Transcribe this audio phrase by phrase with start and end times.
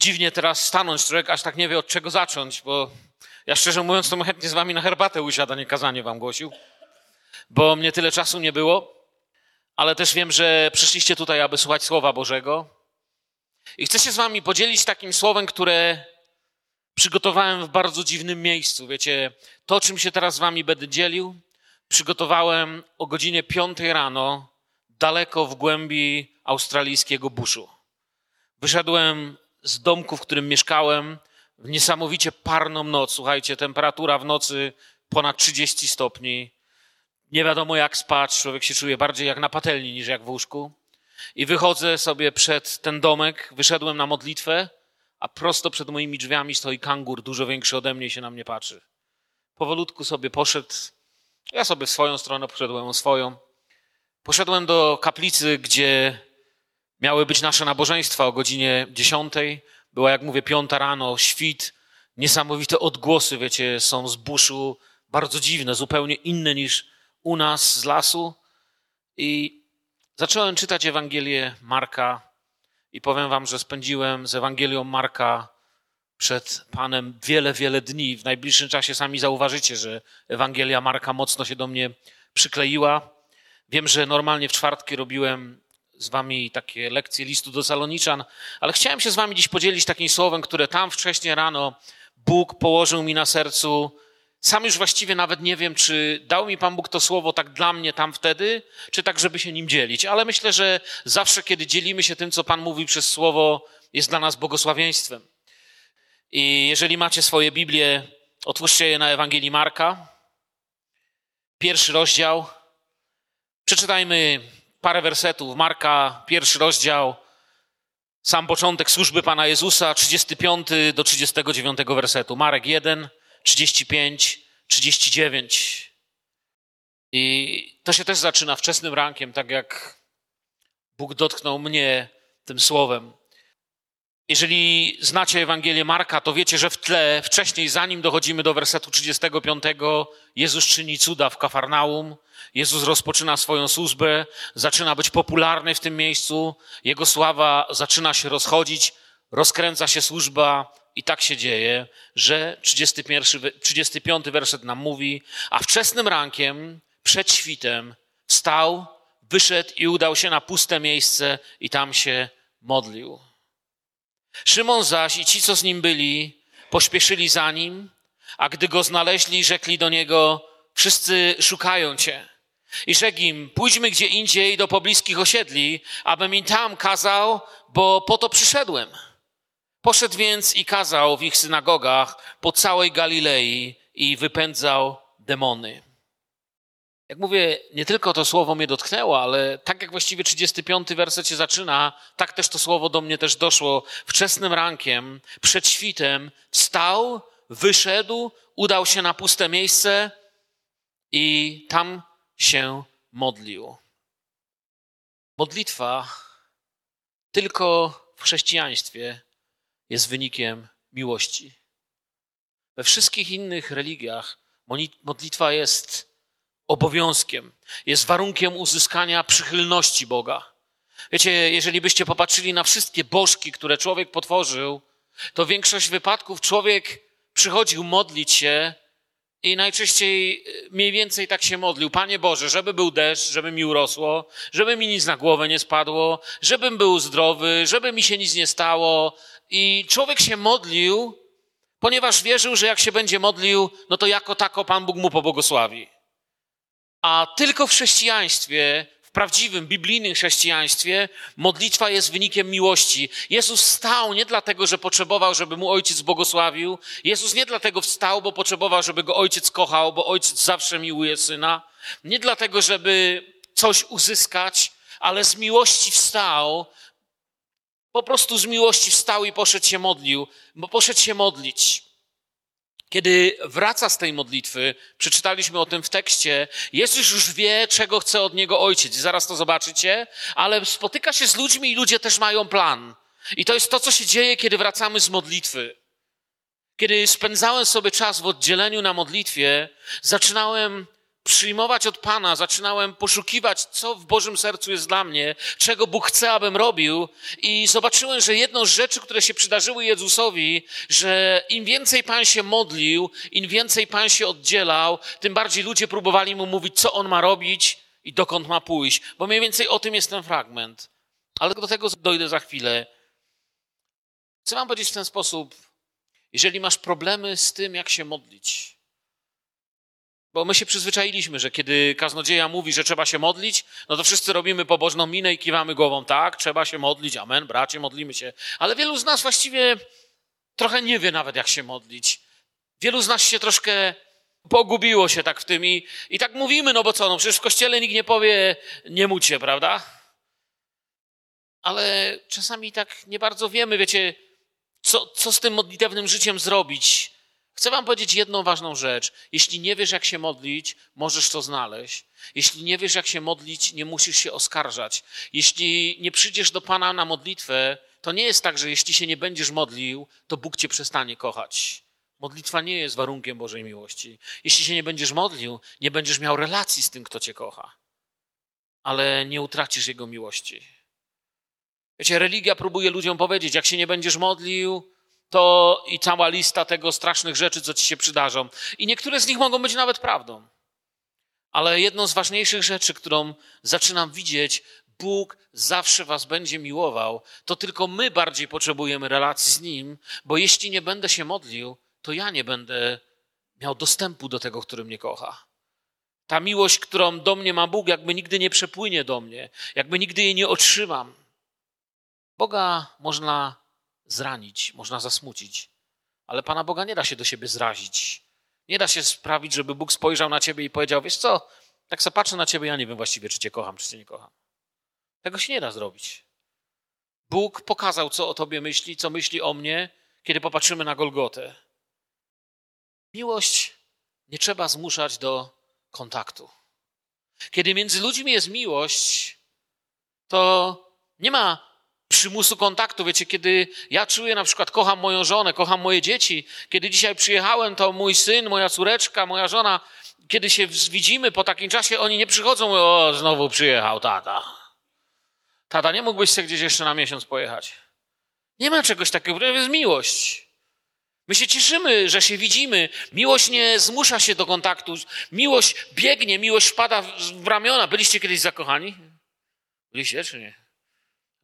[0.00, 2.90] dziwnie teraz stanąć, człowiek aż tak nie wie od czego zacząć, bo
[3.46, 6.52] ja szczerze mówiąc to chętnie z wami na herbatę usiada, nie kazanie wam głosił,
[7.50, 9.06] bo mnie tyle czasu nie było,
[9.76, 12.68] ale też wiem, że przyszliście tutaj, aby słuchać Słowa Bożego.
[13.78, 16.04] I chcę się z wami podzielić takim słowem, które
[16.94, 18.86] przygotowałem w bardzo dziwnym miejscu.
[18.86, 19.32] Wiecie,
[19.66, 21.34] to, czym się teraz z wami będę dzielił,
[21.88, 24.52] przygotowałem o godzinie 5 rano,
[24.88, 27.68] daleko w głębi australijskiego buszu.
[28.60, 31.18] Wyszedłem z domku, w którym mieszkałem,
[31.58, 33.12] w niesamowicie parną noc.
[33.12, 34.72] Słuchajcie, temperatura w nocy
[35.08, 36.50] ponad 30 stopni.
[37.32, 40.72] Nie wiadomo jak spać, człowiek się czuje bardziej jak na patelni niż jak w łóżku.
[41.34, 44.68] I wychodzę sobie przed ten domek, wyszedłem na modlitwę,
[45.20, 48.44] a prosto przed moimi drzwiami stoi kangur, dużo większy ode mnie i się na mnie
[48.44, 48.80] patrzy.
[49.56, 50.68] Powolutku sobie poszedł,
[51.52, 53.36] ja sobie w swoją stronę poszedłem swoją.
[54.22, 56.20] Poszedłem do kaplicy, gdzie
[57.00, 59.32] miały być nasze nabożeństwa o godzinie 10.
[59.92, 61.74] Była, jak mówię, piąta rano, świt,
[62.16, 66.86] niesamowite odgłosy, wiecie, są z buszu, bardzo dziwne, zupełnie inne niż
[67.22, 68.34] u nas z lasu.
[69.16, 69.62] I
[70.16, 72.30] zacząłem czytać Ewangelię Marka
[72.92, 75.48] i powiem wam, że spędziłem z Ewangelią Marka
[76.16, 78.16] przed Panem wiele, wiele dni.
[78.16, 81.90] W najbliższym czasie sami zauważycie, że Ewangelia Marka mocno się do mnie
[82.34, 83.10] przykleiła.
[83.68, 85.60] Wiem, że normalnie w czwartki robiłem
[86.00, 88.24] z wami takie lekcje listu do Saloniczan,
[88.60, 91.74] ale chciałem się z wami dziś podzielić takim słowem, które tam wcześniej rano
[92.16, 93.98] Bóg położył mi na sercu.
[94.40, 97.72] Sam już właściwie nawet nie wiem, czy dał mi Pan Bóg to słowo tak dla
[97.72, 100.04] mnie tam wtedy, czy tak, żeby się nim dzielić.
[100.04, 104.20] Ale myślę, że zawsze, kiedy dzielimy się tym, co Pan mówi przez słowo, jest dla
[104.20, 105.26] nas błogosławieństwem.
[106.32, 108.02] I jeżeli macie swoje Biblię,
[108.44, 110.08] otwórzcie je na Ewangelii Marka.
[111.58, 112.46] Pierwszy rozdział.
[113.64, 114.40] Przeczytajmy
[114.80, 115.56] parę wersetów.
[115.56, 117.16] Marka, pierwszy rozdział,
[118.22, 122.36] sam początek służby Pana Jezusa, 35 do 39 wersetu.
[122.36, 123.08] Marek 1,
[123.42, 125.90] 35, 39.
[127.12, 130.00] I to się też zaczyna wczesnym rankiem, tak jak
[130.98, 132.08] Bóg dotknął mnie
[132.44, 133.12] tym słowem.
[134.28, 139.64] Jeżeli znacie Ewangelię Marka, to wiecie, że w tle, wcześniej, zanim dochodzimy do wersetu 35,
[140.36, 142.16] Jezus czyni cuda w Kafarnaum.
[142.54, 148.92] Jezus rozpoczyna swoją służbę, zaczyna być popularny w tym miejscu, jego sława zaczyna się rozchodzić,
[149.32, 156.08] rozkręca się służba i tak się dzieje, że 31, 35 werset nam mówi, a wczesnym
[156.08, 157.94] rankiem, przed świtem,
[158.26, 158.86] wstał,
[159.22, 162.28] wyszedł i udał się na puste miejsce i tam się
[162.62, 163.18] modlił.
[164.44, 167.90] Szymon zaś i ci, co z nim byli, pośpieszyli za nim,
[168.38, 172.28] a gdy go znaleźli, rzekli do niego, wszyscy szukają cię.
[172.86, 178.18] I rzekł im, pójdźmy gdzie indziej do pobliskich osiedli, abym im tam kazał, bo po
[178.18, 178.88] to przyszedłem.
[179.82, 185.82] Poszedł więc i kazał w ich synagogach po całej Galilei i wypędzał demony.
[187.08, 191.36] Jak mówię, nie tylko to słowo mnie dotknęło, ale tak jak właściwie 35 werset się
[191.36, 193.84] zaczyna, tak też to słowo do mnie też doszło.
[194.06, 197.20] Wczesnym rankiem, przed świtem, wstał,
[197.50, 200.10] wyszedł, udał się na puste miejsce
[201.12, 202.02] i tam
[202.40, 203.76] się modlił.
[205.38, 206.08] Modlitwa
[207.32, 209.20] tylko w chrześcijaństwie
[209.88, 211.52] jest wynikiem miłości.
[212.76, 214.38] We wszystkich innych religiach
[215.04, 216.14] modlitwa jest
[216.68, 217.52] obowiązkiem,
[217.86, 220.52] jest warunkiem uzyskania przychylności Boga.
[221.12, 224.80] Wiecie, jeżeli byście popatrzyli na wszystkie bożki, które człowiek potworzył,
[225.34, 227.02] to większość wypadków człowiek
[227.34, 228.74] przychodził modlić się
[229.42, 231.90] i najczęściej e, mniej więcej tak się modlił.
[231.90, 236.20] Panie Boże, żeby był deszcz, żeby mi urosło, żeby mi nic na głowę nie spadło,
[236.42, 239.16] żebym był zdrowy, żeby mi się nic nie stało.
[239.50, 241.18] I człowiek się modlił,
[241.78, 245.88] ponieważ wierzył, że jak się będzie modlił, no to jako tako Pan Bóg mu pobłogosławi.
[247.02, 253.08] A tylko w chrześcijaństwie, w prawdziwym, biblijnym chrześcijaństwie, modlitwa jest wynikiem miłości.
[253.30, 256.78] Jezus wstał nie dlatego, że potrzebował, żeby mu ojciec błogosławił.
[257.04, 261.62] Jezus nie dlatego wstał, bo potrzebował, żeby go ojciec kochał, bo ojciec zawsze miłuje syna.
[262.04, 263.24] Nie dlatego, żeby
[263.54, 266.66] coś uzyskać, ale z miłości wstał.
[267.92, 271.89] Po prostu z miłości wstał i poszedł się modlił, bo poszedł się modlić.
[272.90, 278.22] Kiedy wraca z tej modlitwy, przeczytaliśmy o tym w tekście, Jezus już wie, czego chce
[278.22, 278.94] od niego ojciec.
[278.94, 282.94] Zaraz to zobaczycie, ale spotyka się z ludźmi i ludzie też mają plan.
[283.36, 285.76] I to jest to, co się dzieje, kiedy wracamy z modlitwy.
[286.76, 289.68] Kiedy spędzałem sobie czas w oddzieleniu na modlitwie,
[290.02, 290.86] zaczynałem
[291.22, 296.32] przyjmować od Pana, zaczynałem poszukiwać, co w Bożym sercu jest dla mnie, czego Bóg chce,
[296.32, 297.08] abym robił.
[297.38, 302.42] I zobaczyłem, że jedną z rzeczy, które się przydarzyły Jezusowi, że im więcej Pan się
[302.42, 307.20] modlił, im więcej Pan się oddzielał, tym bardziej ludzie próbowali mu mówić, co on ma
[307.20, 309.02] robić i dokąd ma pójść.
[309.18, 310.90] Bo mniej więcej o tym jest ten fragment.
[311.40, 312.86] Ale do tego dojdę za chwilę.
[314.44, 315.54] Chcę Wam powiedzieć w ten sposób,
[316.32, 318.76] jeżeli masz problemy z tym, jak się modlić,
[320.32, 324.32] bo my się przyzwyczailiśmy, że kiedy kaznodzieja mówi, że trzeba się modlić, no to wszyscy
[324.32, 328.32] robimy pobożną minę i kiwamy głową, tak, trzeba się modlić, amen, bracie, modlimy się.
[328.58, 329.76] Ale wielu z nas właściwie
[330.56, 332.20] trochę nie wie nawet, jak się modlić.
[332.80, 333.94] Wielu z nas się troszkę
[334.48, 337.40] pogubiło się tak w tym i, i tak mówimy, no bo co, no przecież w
[337.40, 338.56] kościele nikt nie powie,
[338.90, 339.86] nie mucie, prawda?
[341.62, 344.14] Ale czasami tak nie bardzo wiemy, wiecie,
[344.82, 347.12] co, co z tym modlitewnym życiem zrobić.
[347.60, 349.12] Chcę Wam powiedzieć jedną ważną rzecz.
[349.32, 352.04] Jeśli nie wiesz, jak się modlić, możesz to znaleźć.
[352.34, 355.04] Jeśli nie wiesz, jak się modlić, nie musisz się oskarżać.
[355.32, 359.16] Jeśli nie przyjdziesz do Pana na modlitwę, to nie jest tak, że jeśli się nie
[359.16, 361.84] będziesz modlił, to Bóg cię przestanie kochać.
[362.18, 364.18] Modlitwa nie jest warunkiem Bożej miłości.
[364.44, 367.76] Jeśli się nie będziesz modlił, nie będziesz miał relacji z tym, kto cię kocha,
[368.82, 370.66] ale nie utracisz Jego miłości.
[371.98, 374.92] Wiecie, religia próbuje ludziom powiedzieć, jak się nie będziesz modlił,
[375.30, 378.48] to i cała lista tego strasznych rzeczy, co ci się przydarzą.
[378.78, 380.46] I niektóre z nich mogą być nawet prawdą.
[381.50, 384.62] Ale jedną z ważniejszych rzeczy, którą zaczynam widzieć,
[384.98, 390.70] Bóg zawsze was będzie miłował, to tylko my bardziej potrzebujemy relacji z Nim, bo jeśli
[390.70, 392.98] nie będę się modlił, to ja nie będę
[393.60, 395.44] miał dostępu do tego, który mnie kocha.
[396.26, 400.22] Ta miłość, którą do mnie ma Bóg, jakby nigdy nie przepłynie do mnie, jakby nigdy
[400.22, 401.14] jej nie otrzymam.
[402.38, 403.59] Boga można
[404.12, 405.70] zranić, można zasmucić,
[406.26, 408.24] ale Pana Boga nie da się do siebie zrazić.
[408.68, 411.48] Nie da się sprawić, żeby Bóg spojrzał na ciebie i powiedział: Wiesz co,
[411.88, 414.04] tak sobie patrzę na ciebie, ja nie wiem właściwie, czy cię kocham, czy cię nie
[414.04, 414.30] kocham.
[415.22, 416.24] Tego się nie da zrobić.
[417.30, 419.90] Bóg pokazał, co o tobie myśli, co myśli o mnie,
[420.22, 421.54] kiedy popatrzymy na Golgotę.
[423.14, 423.74] Miłość
[424.28, 425.58] nie trzeba zmuszać do
[425.90, 426.50] kontaktu.
[427.50, 429.38] Kiedy między ludźmi jest miłość,
[430.28, 431.69] to nie ma
[432.10, 433.04] przymusu kontaktu.
[433.04, 437.76] Wiecie, kiedy ja czuję na przykład, kocham moją żonę, kocham moje dzieci, kiedy dzisiaj przyjechałem,
[437.76, 439.80] to mój syn, moja córeczka, moja żona,
[440.28, 444.42] kiedy się widzimy po takim czasie, oni nie przychodzą, mówią, o, znowu przyjechał tata.
[445.68, 447.72] Tata, nie mógłbyś sobie gdzieś jeszcze na miesiąc pojechać.
[448.58, 450.48] Nie ma czegoś takiego, to jest miłość.
[451.28, 452.88] My się cieszymy, że się widzimy.
[453.12, 454.94] Miłość nie zmusza się do kontaktu.
[455.32, 457.02] Miłość biegnie, miłość wpada
[457.34, 457.86] w ramiona.
[457.86, 458.96] Byliście kiedyś zakochani?
[459.92, 460.59] Byliście czy nie?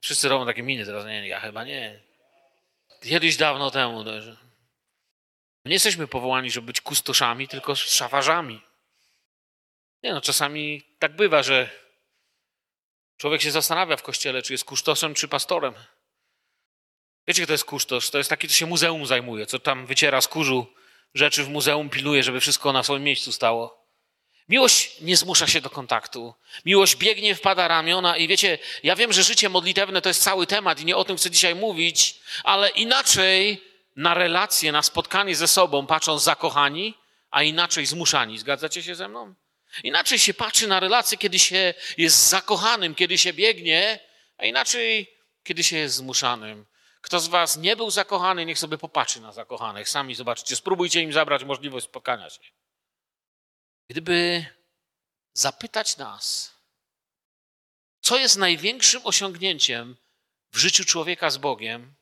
[0.00, 1.06] Wszyscy robią takie miny teraz.
[1.06, 2.00] Nie, ja chyba nie.
[3.02, 4.04] Kiedyś dawno temu.
[4.04, 4.36] No, że...
[5.64, 8.62] Nie jesteśmy powołani, żeby być kustoszami, tylko szafarzami.
[10.02, 11.70] Nie no, czasami tak bywa, że
[13.16, 15.74] człowiek się zastanawia w kościele, czy jest kustoszem, czy pastorem.
[17.28, 18.10] Wiecie, kto jest kustosz?
[18.10, 20.66] To jest taki, co się muzeum zajmuje, co tam wyciera z kurzu
[21.14, 23.85] rzeczy w muzeum, pilnuje, żeby wszystko na swoim miejscu stało.
[24.48, 26.34] Miłość nie zmusza się do kontaktu.
[26.64, 30.80] Miłość biegnie, wpada ramiona i wiecie, ja wiem, że życie modlitewne to jest cały temat
[30.80, 33.62] i nie o tym chcę dzisiaj mówić, ale inaczej
[33.96, 36.94] na relacje, na spotkanie ze sobą patrzą zakochani,
[37.30, 38.38] a inaczej zmuszani.
[38.38, 39.34] Zgadzacie się ze mną?
[39.82, 43.98] Inaczej się patrzy na relacje, kiedy się jest zakochanym, kiedy się biegnie,
[44.38, 45.10] a inaczej,
[45.44, 46.66] kiedy się jest zmuszanym.
[47.00, 49.88] Kto z was nie był zakochany, niech sobie popatrzy na zakochanych.
[49.88, 52.55] Sami zobaczcie, spróbujcie im zabrać możliwość spotkania się.
[53.88, 54.46] Gdyby
[55.32, 56.54] zapytać nas,
[58.00, 59.96] co jest największym osiągnięciem
[60.52, 61.94] w życiu człowieka z Bogiem,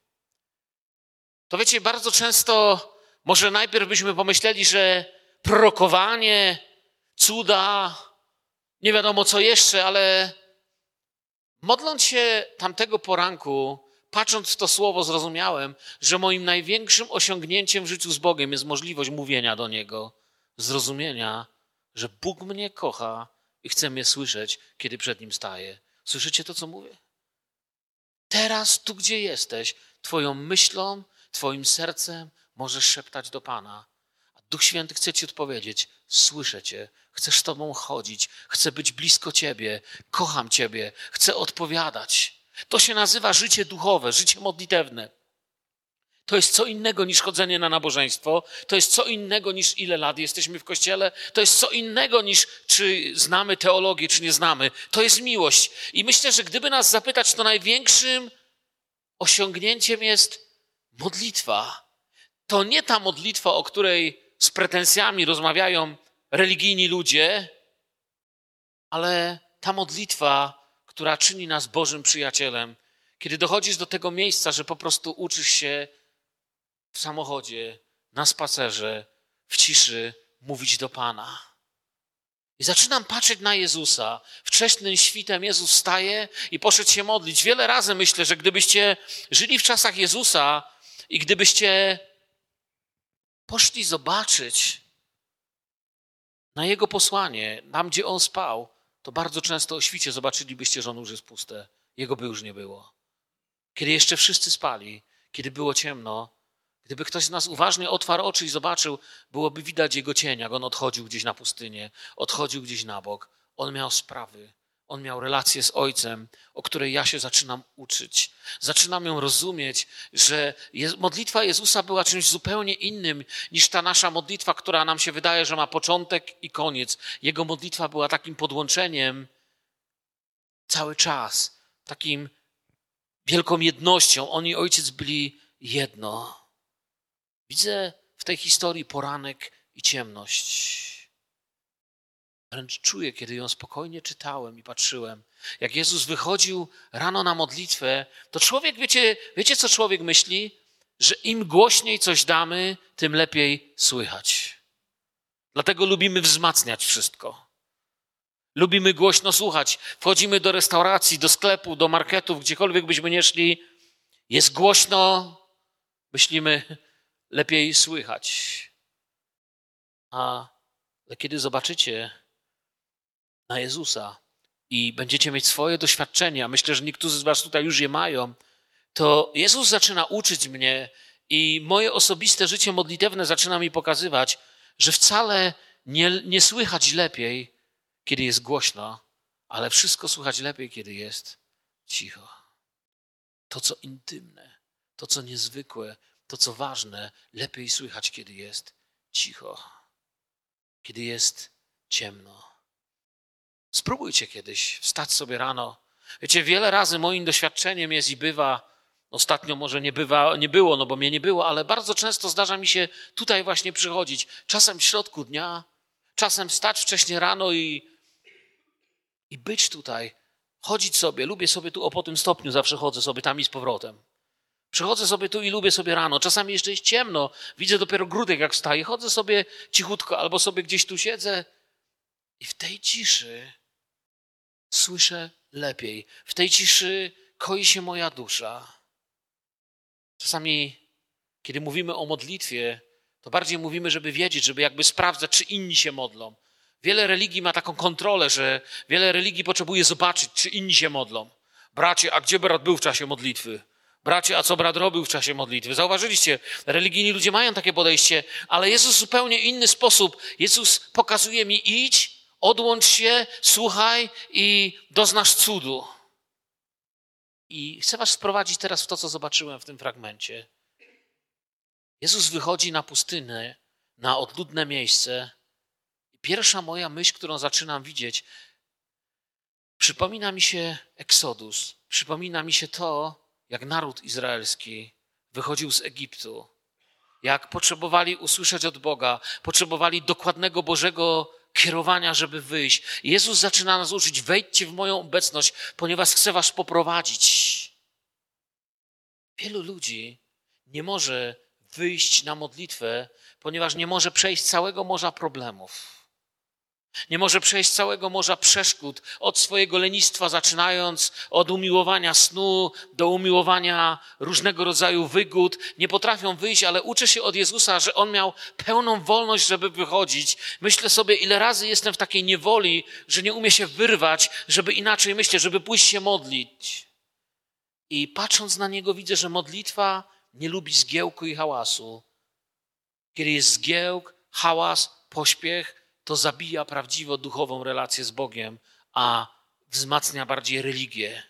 [1.48, 2.80] to wiecie, bardzo często
[3.24, 5.04] może najpierw byśmy pomyśleli, że
[5.42, 6.58] prorokowanie,
[7.16, 7.98] cuda,
[8.82, 10.32] nie wiadomo co jeszcze, ale
[11.62, 13.78] modląc się tamtego poranku,
[14.10, 19.10] patrząc w to słowo, zrozumiałem, że moim największym osiągnięciem w życiu z Bogiem jest możliwość
[19.10, 20.12] mówienia do Niego,
[20.56, 21.46] zrozumienia,
[21.94, 23.28] że Bóg mnie kocha
[23.62, 25.78] i chce mnie słyszeć, kiedy przed Nim staję.
[26.04, 26.96] Słyszycie to, co mówię?
[28.28, 33.86] Teraz, tu gdzie jesteś, Twoją myślą, Twoim sercem możesz szeptać do Pana.
[34.34, 39.32] A Duch Święty chce Ci odpowiedzieć: Słyszę Cię, chcę z Tobą chodzić, chcę być blisko
[39.32, 42.40] Ciebie, kocham Ciebie, chcę odpowiadać.
[42.68, 45.10] To się nazywa życie duchowe, życie modlitewne.
[46.26, 50.18] To jest co innego niż chodzenie na nabożeństwo, to jest co innego niż ile lat
[50.18, 54.70] jesteśmy w kościele, to jest co innego niż czy znamy teologię, czy nie znamy.
[54.90, 55.70] To jest miłość.
[55.92, 58.30] I myślę, że gdyby nas zapytać, to największym
[59.18, 60.58] osiągnięciem jest
[60.98, 61.88] modlitwa.
[62.46, 65.96] To nie ta modlitwa, o której z pretensjami rozmawiają
[66.30, 67.48] religijni ludzie,
[68.90, 72.76] ale ta modlitwa, która czyni nas Bożym przyjacielem,
[73.18, 75.88] kiedy dochodzisz do tego miejsca, że po prostu uczysz się
[76.94, 77.78] w samochodzie,
[78.12, 79.06] na spacerze,
[79.48, 81.54] w ciszy mówić do Pana.
[82.58, 84.20] I zaczynam patrzeć na Jezusa.
[84.44, 87.44] Wcześnym świtem Jezus staje i poszedł się modlić.
[87.44, 88.96] Wiele razy myślę, że gdybyście
[89.30, 90.62] żyli w czasach Jezusa
[91.08, 91.98] i gdybyście
[93.46, 94.80] poszli zobaczyć
[96.54, 98.68] na Jego posłanie, tam gdzie On spał,
[99.02, 101.68] to bardzo często o świcie zobaczylibyście, że On już jest puste.
[101.96, 102.94] Jego by już nie było.
[103.74, 106.34] Kiedy jeszcze wszyscy spali, kiedy było ciemno,
[106.84, 108.98] Gdyby ktoś z nas uważnie otwarł oczy i zobaczył,
[109.32, 113.28] byłoby widać jego cień, jak on odchodził gdzieś na pustynię, odchodził gdzieś na bok.
[113.56, 114.52] On miał sprawy,
[114.88, 118.30] on miał relację z Ojcem, o której ja się zaczynam uczyć.
[118.60, 120.54] Zaczynam ją rozumieć, że
[120.98, 125.56] modlitwa Jezusa była czymś zupełnie innym niż ta nasza modlitwa, która nam się wydaje, że
[125.56, 126.98] ma początek i koniec.
[127.22, 129.26] Jego modlitwa była takim podłączeniem
[130.66, 132.28] cały czas, takim
[133.26, 134.30] wielką jednością.
[134.30, 136.43] On i Ojciec byli jedno.
[137.48, 140.84] Widzę w tej historii poranek i ciemność.
[142.52, 145.22] Wręcz czuję, kiedy ją spokojnie czytałem i patrzyłem.
[145.60, 150.50] Jak Jezus wychodził rano na modlitwę, to człowiek, wiecie, wiecie co człowiek myśli?
[150.98, 154.58] Że im głośniej coś damy, tym lepiej słychać.
[155.54, 157.46] Dlatego lubimy wzmacniać wszystko.
[158.54, 159.78] Lubimy głośno słuchać.
[160.00, 163.62] Wchodzimy do restauracji, do sklepu, do marketów, gdziekolwiek byśmy nie szli.
[164.28, 165.36] Jest głośno,
[166.12, 166.76] myślimy,
[167.34, 168.26] lepiej słychać.
[170.10, 170.48] A
[171.18, 172.10] kiedy zobaczycie
[173.48, 174.20] na Jezusa
[174.70, 178.34] i będziecie mieć swoje doświadczenia, myślę, że niektórzy z Was tutaj już je mają,
[178.92, 180.90] to Jezus zaczyna uczyć mnie
[181.30, 184.38] i moje osobiste życie modlitewne zaczyna mi pokazywać,
[184.78, 185.54] że wcale
[185.86, 187.54] nie, nie słychać lepiej,
[188.04, 189.04] kiedy jest głośno,
[189.48, 191.38] ale wszystko słychać lepiej, kiedy jest
[191.86, 192.28] cicho.
[193.48, 194.58] To, co intymne,
[194.96, 198.74] to, co niezwykłe, to, co ważne, lepiej słychać, kiedy jest
[199.12, 199.62] cicho,
[200.82, 201.50] kiedy jest
[201.88, 202.44] ciemno.
[203.70, 205.76] Spróbujcie kiedyś wstać sobie rano.
[206.22, 208.74] Wiecie, wiele razy moim doświadczeniem jest i bywa,
[209.10, 212.56] ostatnio może nie, bywa, nie było, no bo mnie nie było, ale bardzo często zdarza
[212.56, 214.26] mi się tutaj właśnie przychodzić.
[214.46, 215.64] Czasem w środku dnia,
[216.14, 217.88] czasem wstać wcześnie rano i,
[219.30, 220.14] i być tutaj,
[220.60, 221.26] chodzić sobie.
[221.26, 223.98] Lubię sobie tu o po tym stopniu, zawsze chodzę sobie tam i z powrotem.
[224.74, 226.20] Przychodzę sobie tu i lubię sobie rano.
[226.20, 227.30] Czasami jeszcze jest ciemno.
[227.58, 228.84] Widzę dopiero grudek, jak wstaje.
[228.84, 231.44] Chodzę sobie cichutko albo sobie gdzieś tu siedzę.
[232.40, 233.52] I w tej ciszy
[234.70, 236.06] słyszę lepiej.
[236.24, 238.72] W tej ciszy koi się moja dusza.
[240.18, 240.88] Czasami,
[241.42, 242.80] kiedy mówimy o modlitwie,
[243.20, 246.34] to bardziej mówimy, żeby wiedzieć, żeby jakby sprawdzać, czy inni się modlą.
[246.82, 251.30] Wiele religii ma taką kontrolę, że wiele religii potrzebuje zobaczyć, czy inni się modlą.
[251.74, 253.73] Bracie, a gdzie brat był w czasie modlitwy?
[254.04, 255.74] Bracie, a co brat robił w czasie modlitwy?
[255.74, 260.22] Zauważyliście, religijni ludzie mają takie podejście, ale Jezus zupełnie inny sposób.
[260.38, 265.86] Jezus pokazuje mi idź, odłącz się, słuchaj i doznasz cudu.
[267.48, 270.46] I chcę was wprowadzić teraz w to, co zobaczyłem w tym fragmencie.
[272.00, 273.56] Jezus wychodzi na pustynię,
[273.98, 275.30] na odludne miejsce.
[276.12, 278.24] I pierwsza moja myśl, którą zaczynam widzieć,
[279.78, 281.74] przypomina mi się Eksodus.
[281.88, 284.94] Przypomina mi się to, jak naród izraelski
[285.32, 286.48] wychodził z Egiptu,
[287.22, 292.82] jak potrzebowali usłyszeć od Boga, potrzebowali dokładnego Bożego kierowania, żeby wyjść.
[293.04, 297.74] Jezus zaczyna nas uczyć: wejdźcie w moją obecność, ponieważ chcę was poprowadzić.
[299.38, 300.18] Wielu ludzi
[300.66, 303.08] nie może wyjść na modlitwę,
[303.40, 305.93] ponieważ nie może przejść całego morza problemów.
[307.10, 313.98] Nie może przejść całego morza przeszkód, od swojego lenistwa, zaczynając od umiłowania snu do umiłowania
[314.20, 315.58] różnego rodzaju wygód.
[315.78, 320.36] Nie potrafią wyjść, ale uczę się od Jezusa, że On miał pełną wolność, żeby wychodzić.
[320.60, 325.14] Myślę sobie, ile razy jestem w takiej niewoli, że nie umie się wyrwać, żeby inaczej
[325.14, 326.88] myśleć, żeby pójść się modlić.
[327.90, 332.02] I patrząc na Niego, widzę, że modlitwa nie lubi zgiełku i hałasu.
[333.14, 338.58] Kiedy jest zgiełk, hałas, pośpiech, to zabija prawdziwą duchową relację z Bogiem,
[338.92, 339.26] a
[339.68, 341.22] wzmacnia bardziej religię.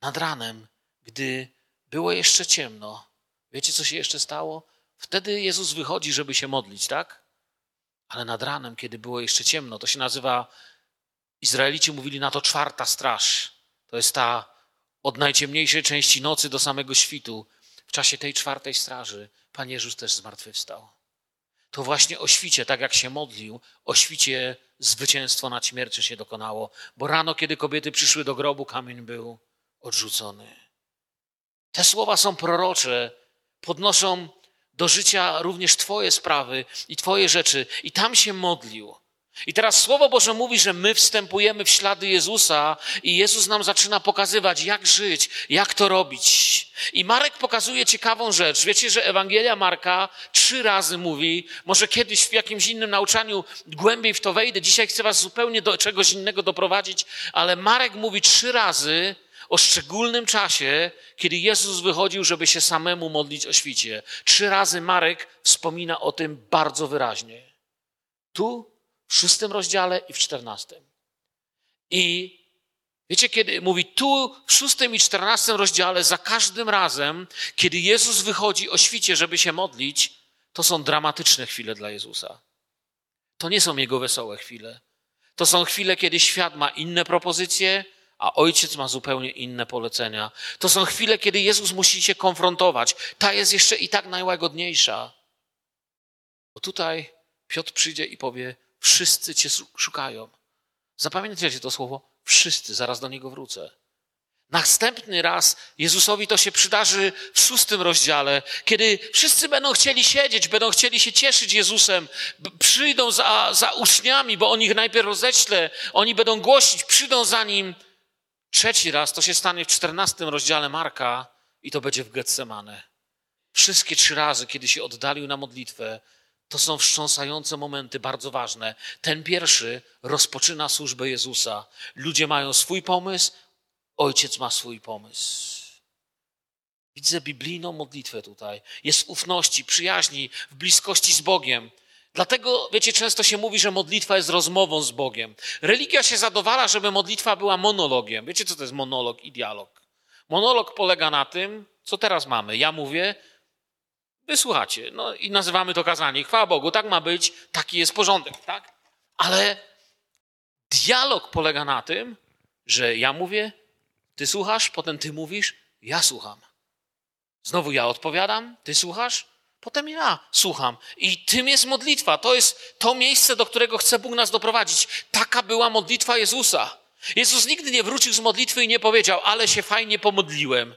[0.00, 0.66] Nad ranem,
[1.04, 1.48] gdy
[1.90, 3.06] było jeszcze ciemno,
[3.52, 4.66] wiecie co się jeszcze stało?
[4.98, 7.22] Wtedy Jezus wychodzi, żeby się modlić, tak?
[8.08, 10.48] Ale nad ranem, kiedy było jeszcze ciemno, to się nazywa,
[11.40, 13.52] Izraelici mówili na to czwarta straż.
[13.86, 14.56] To jest ta
[15.02, 17.46] od najciemniejszej części nocy do samego świtu.
[17.86, 20.88] W czasie tej czwartej straży Pan Jezus też zmartwychwstał.
[21.76, 26.70] To właśnie o świcie, tak jak się modlił, o świcie zwycięstwo nad śmiercią się dokonało,
[26.96, 29.38] bo rano, kiedy kobiety przyszły do grobu, kamień był
[29.80, 30.56] odrzucony.
[31.72, 33.10] Te słowa są prorocze,
[33.60, 34.28] podnoszą
[34.72, 37.66] do życia również Twoje sprawy i Twoje rzeczy.
[37.82, 38.94] I tam się modlił.
[39.46, 44.00] I teraz Słowo Boże mówi, że my wstępujemy w ślady Jezusa i Jezus nam zaczyna
[44.00, 46.66] pokazywać, jak żyć, jak to robić.
[46.92, 48.64] I Marek pokazuje ciekawą rzecz.
[48.64, 54.20] Wiecie, że Ewangelia Marka trzy razy mówi, może kiedyś w jakimś innym nauczaniu głębiej w
[54.20, 59.14] to wejdę, dzisiaj chcę was zupełnie do czegoś innego doprowadzić, ale Marek mówi trzy razy
[59.48, 64.02] o szczególnym czasie, kiedy Jezus wychodził, żeby się samemu modlić o świcie.
[64.24, 67.42] Trzy razy Marek wspomina o tym bardzo wyraźnie.
[68.32, 68.75] Tu
[69.08, 70.84] w szóstym rozdziale i w czternastym.
[71.90, 72.36] I
[73.10, 78.70] wiecie, kiedy mówi tu w szóstym i czternastym rozdziale, za każdym razem, kiedy Jezus wychodzi
[78.70, 80.12] o świcie, żeby się modlić,
[80.52, 82.40] to są dramatyczne chwile dla Jezusa.
[83.38, 84.80] To nie są jego wesołe chwile.
[85.34, 87.84] To są chwile, kiedy świat ma inne propozycje,
[88.18, 90.30] a ojciec ma zupełnie inne polecenia.
[90.58, 92.96] To są chwile, kiedy Jezus musi się konfrontować.
[93.18, 95.12] Ta jest jeszcze i tak najłagodniejsza.
[96.54, 97.12] Bo tutaj
[97.48, 100.28] Piotr przyjdzie i powie: Wszyscy cię szukają.
[100.96, 102.10] Zapamiętajcie to słowo.
[102.24, 103.70] Wszyscy, zaraz do niego wrócę.
[104.50, 110.70] Następny raz Jezusowi to się przydarzy w szóstym rozdziale, kiedy wszyscy będą chcieli siedzieć, będą
[110.70, 112.08] chcieli się cieszyć Jezusem,
[112.58, 117.74] przyjdą za, za uczniami, bo on ich najpierw roześle, oni będą głosić, przyjdą za nim.
[118.50, 121.26] Trzeci raz to się stanie w czternastym rozdziale Marka
[121.62, 122.82] i to będzie w Getsemane.
[123.52, 126.00] Wszystkie trzy razy, kiedy się oddalił na modlitwę,
[126.48, 128.74] to są wstrząsające momenty, bardzo ważne.
[129.00, 131.66] Ten pierwszy rozpoczyna służbę Jezusa.
[131.94, 133.32] Ludzie mają swój pomysł,
[133.96, 135.56] ojciec ma swój pomysł.
[136.96, 138.62] Widzę biblijną modlitwę tutaj.
[138.84, 141.70] Jest ufności, przyjaźni, w bliskości z Bogiem.
[142.14, 145.34] Dlatego, wiecie, często się mówi, że modlitwa jest rozmową z Bogiem.
[145.62, 148.26] Religia się zadowala, żeby modlitwa była monologiem.
[148.26, 149.82] Wiecie, co to jest monolog i dialog?
[150.28, 152.56] Monolog polega na tym, co teraz mamy.
[152.56, 153.14] Ja mówię,
[154.26, 154.90] Wysłuchacie.
[154.92, 156.24] No i nazywamy to kazanie.
[156.24, 158.72] Chwała Bogu, tak ma być, taki jest porządek, tak?
[159.16, 159.56] Ale
[160.70, 162.16] dialog polega na tym,
[162.66, 163.52] że ja mówię,
[164.16, 166.40] ty słuchasz, potem ty mówisz, ja słucham.
[167.42, 169.26] Znowu ja odpowiadam, ty słuchasz,
[169.60, 170.76] potem ja słucham.
[170.96, 172.18] I tym jest modlitwa.
[172.18, 174.88] To jest to miejsce, do którego chce Bóg nas doprowadzić.
[175.10, 176.76] Taka była modlitwa Jezusa.
[177.16, 180.74] Jezus nigdy nie wrócił z modlitwy i nie powiedział, ale się fajnie pomodliłem.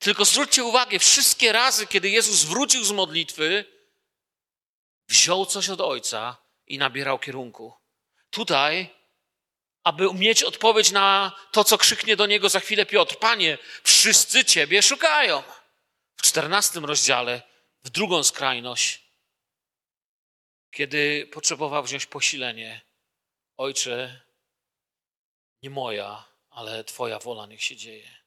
[0.00, 3.64] Tylko zwróćcie uwagę, wszystkie razy, kiedy Jezus wrócił z modlitwy,
[5.08, 6.36] wziął coś od Ojca
[6.66, 7.74] i nabierał kierunku.
[8.30, 8.90] Tutaj,
[9.84, 14.82] aby mieć odpowiedź na to, co krzyknie do niego za chwilę Piotr: Panie, wszyscy Ciebie
[14.82, 15.42] szukają.
[16.16, 17.42] W czternastym rozdziale,
[17.84, 19.04] w drugą skrajność,
[20.70, 22.80] kiedy potrzebował wziąć posilenie,
[23.56, 24.20] Ojcze,
[25.62, 28.19] nie moja, ale Twoja wola niech się dzieje.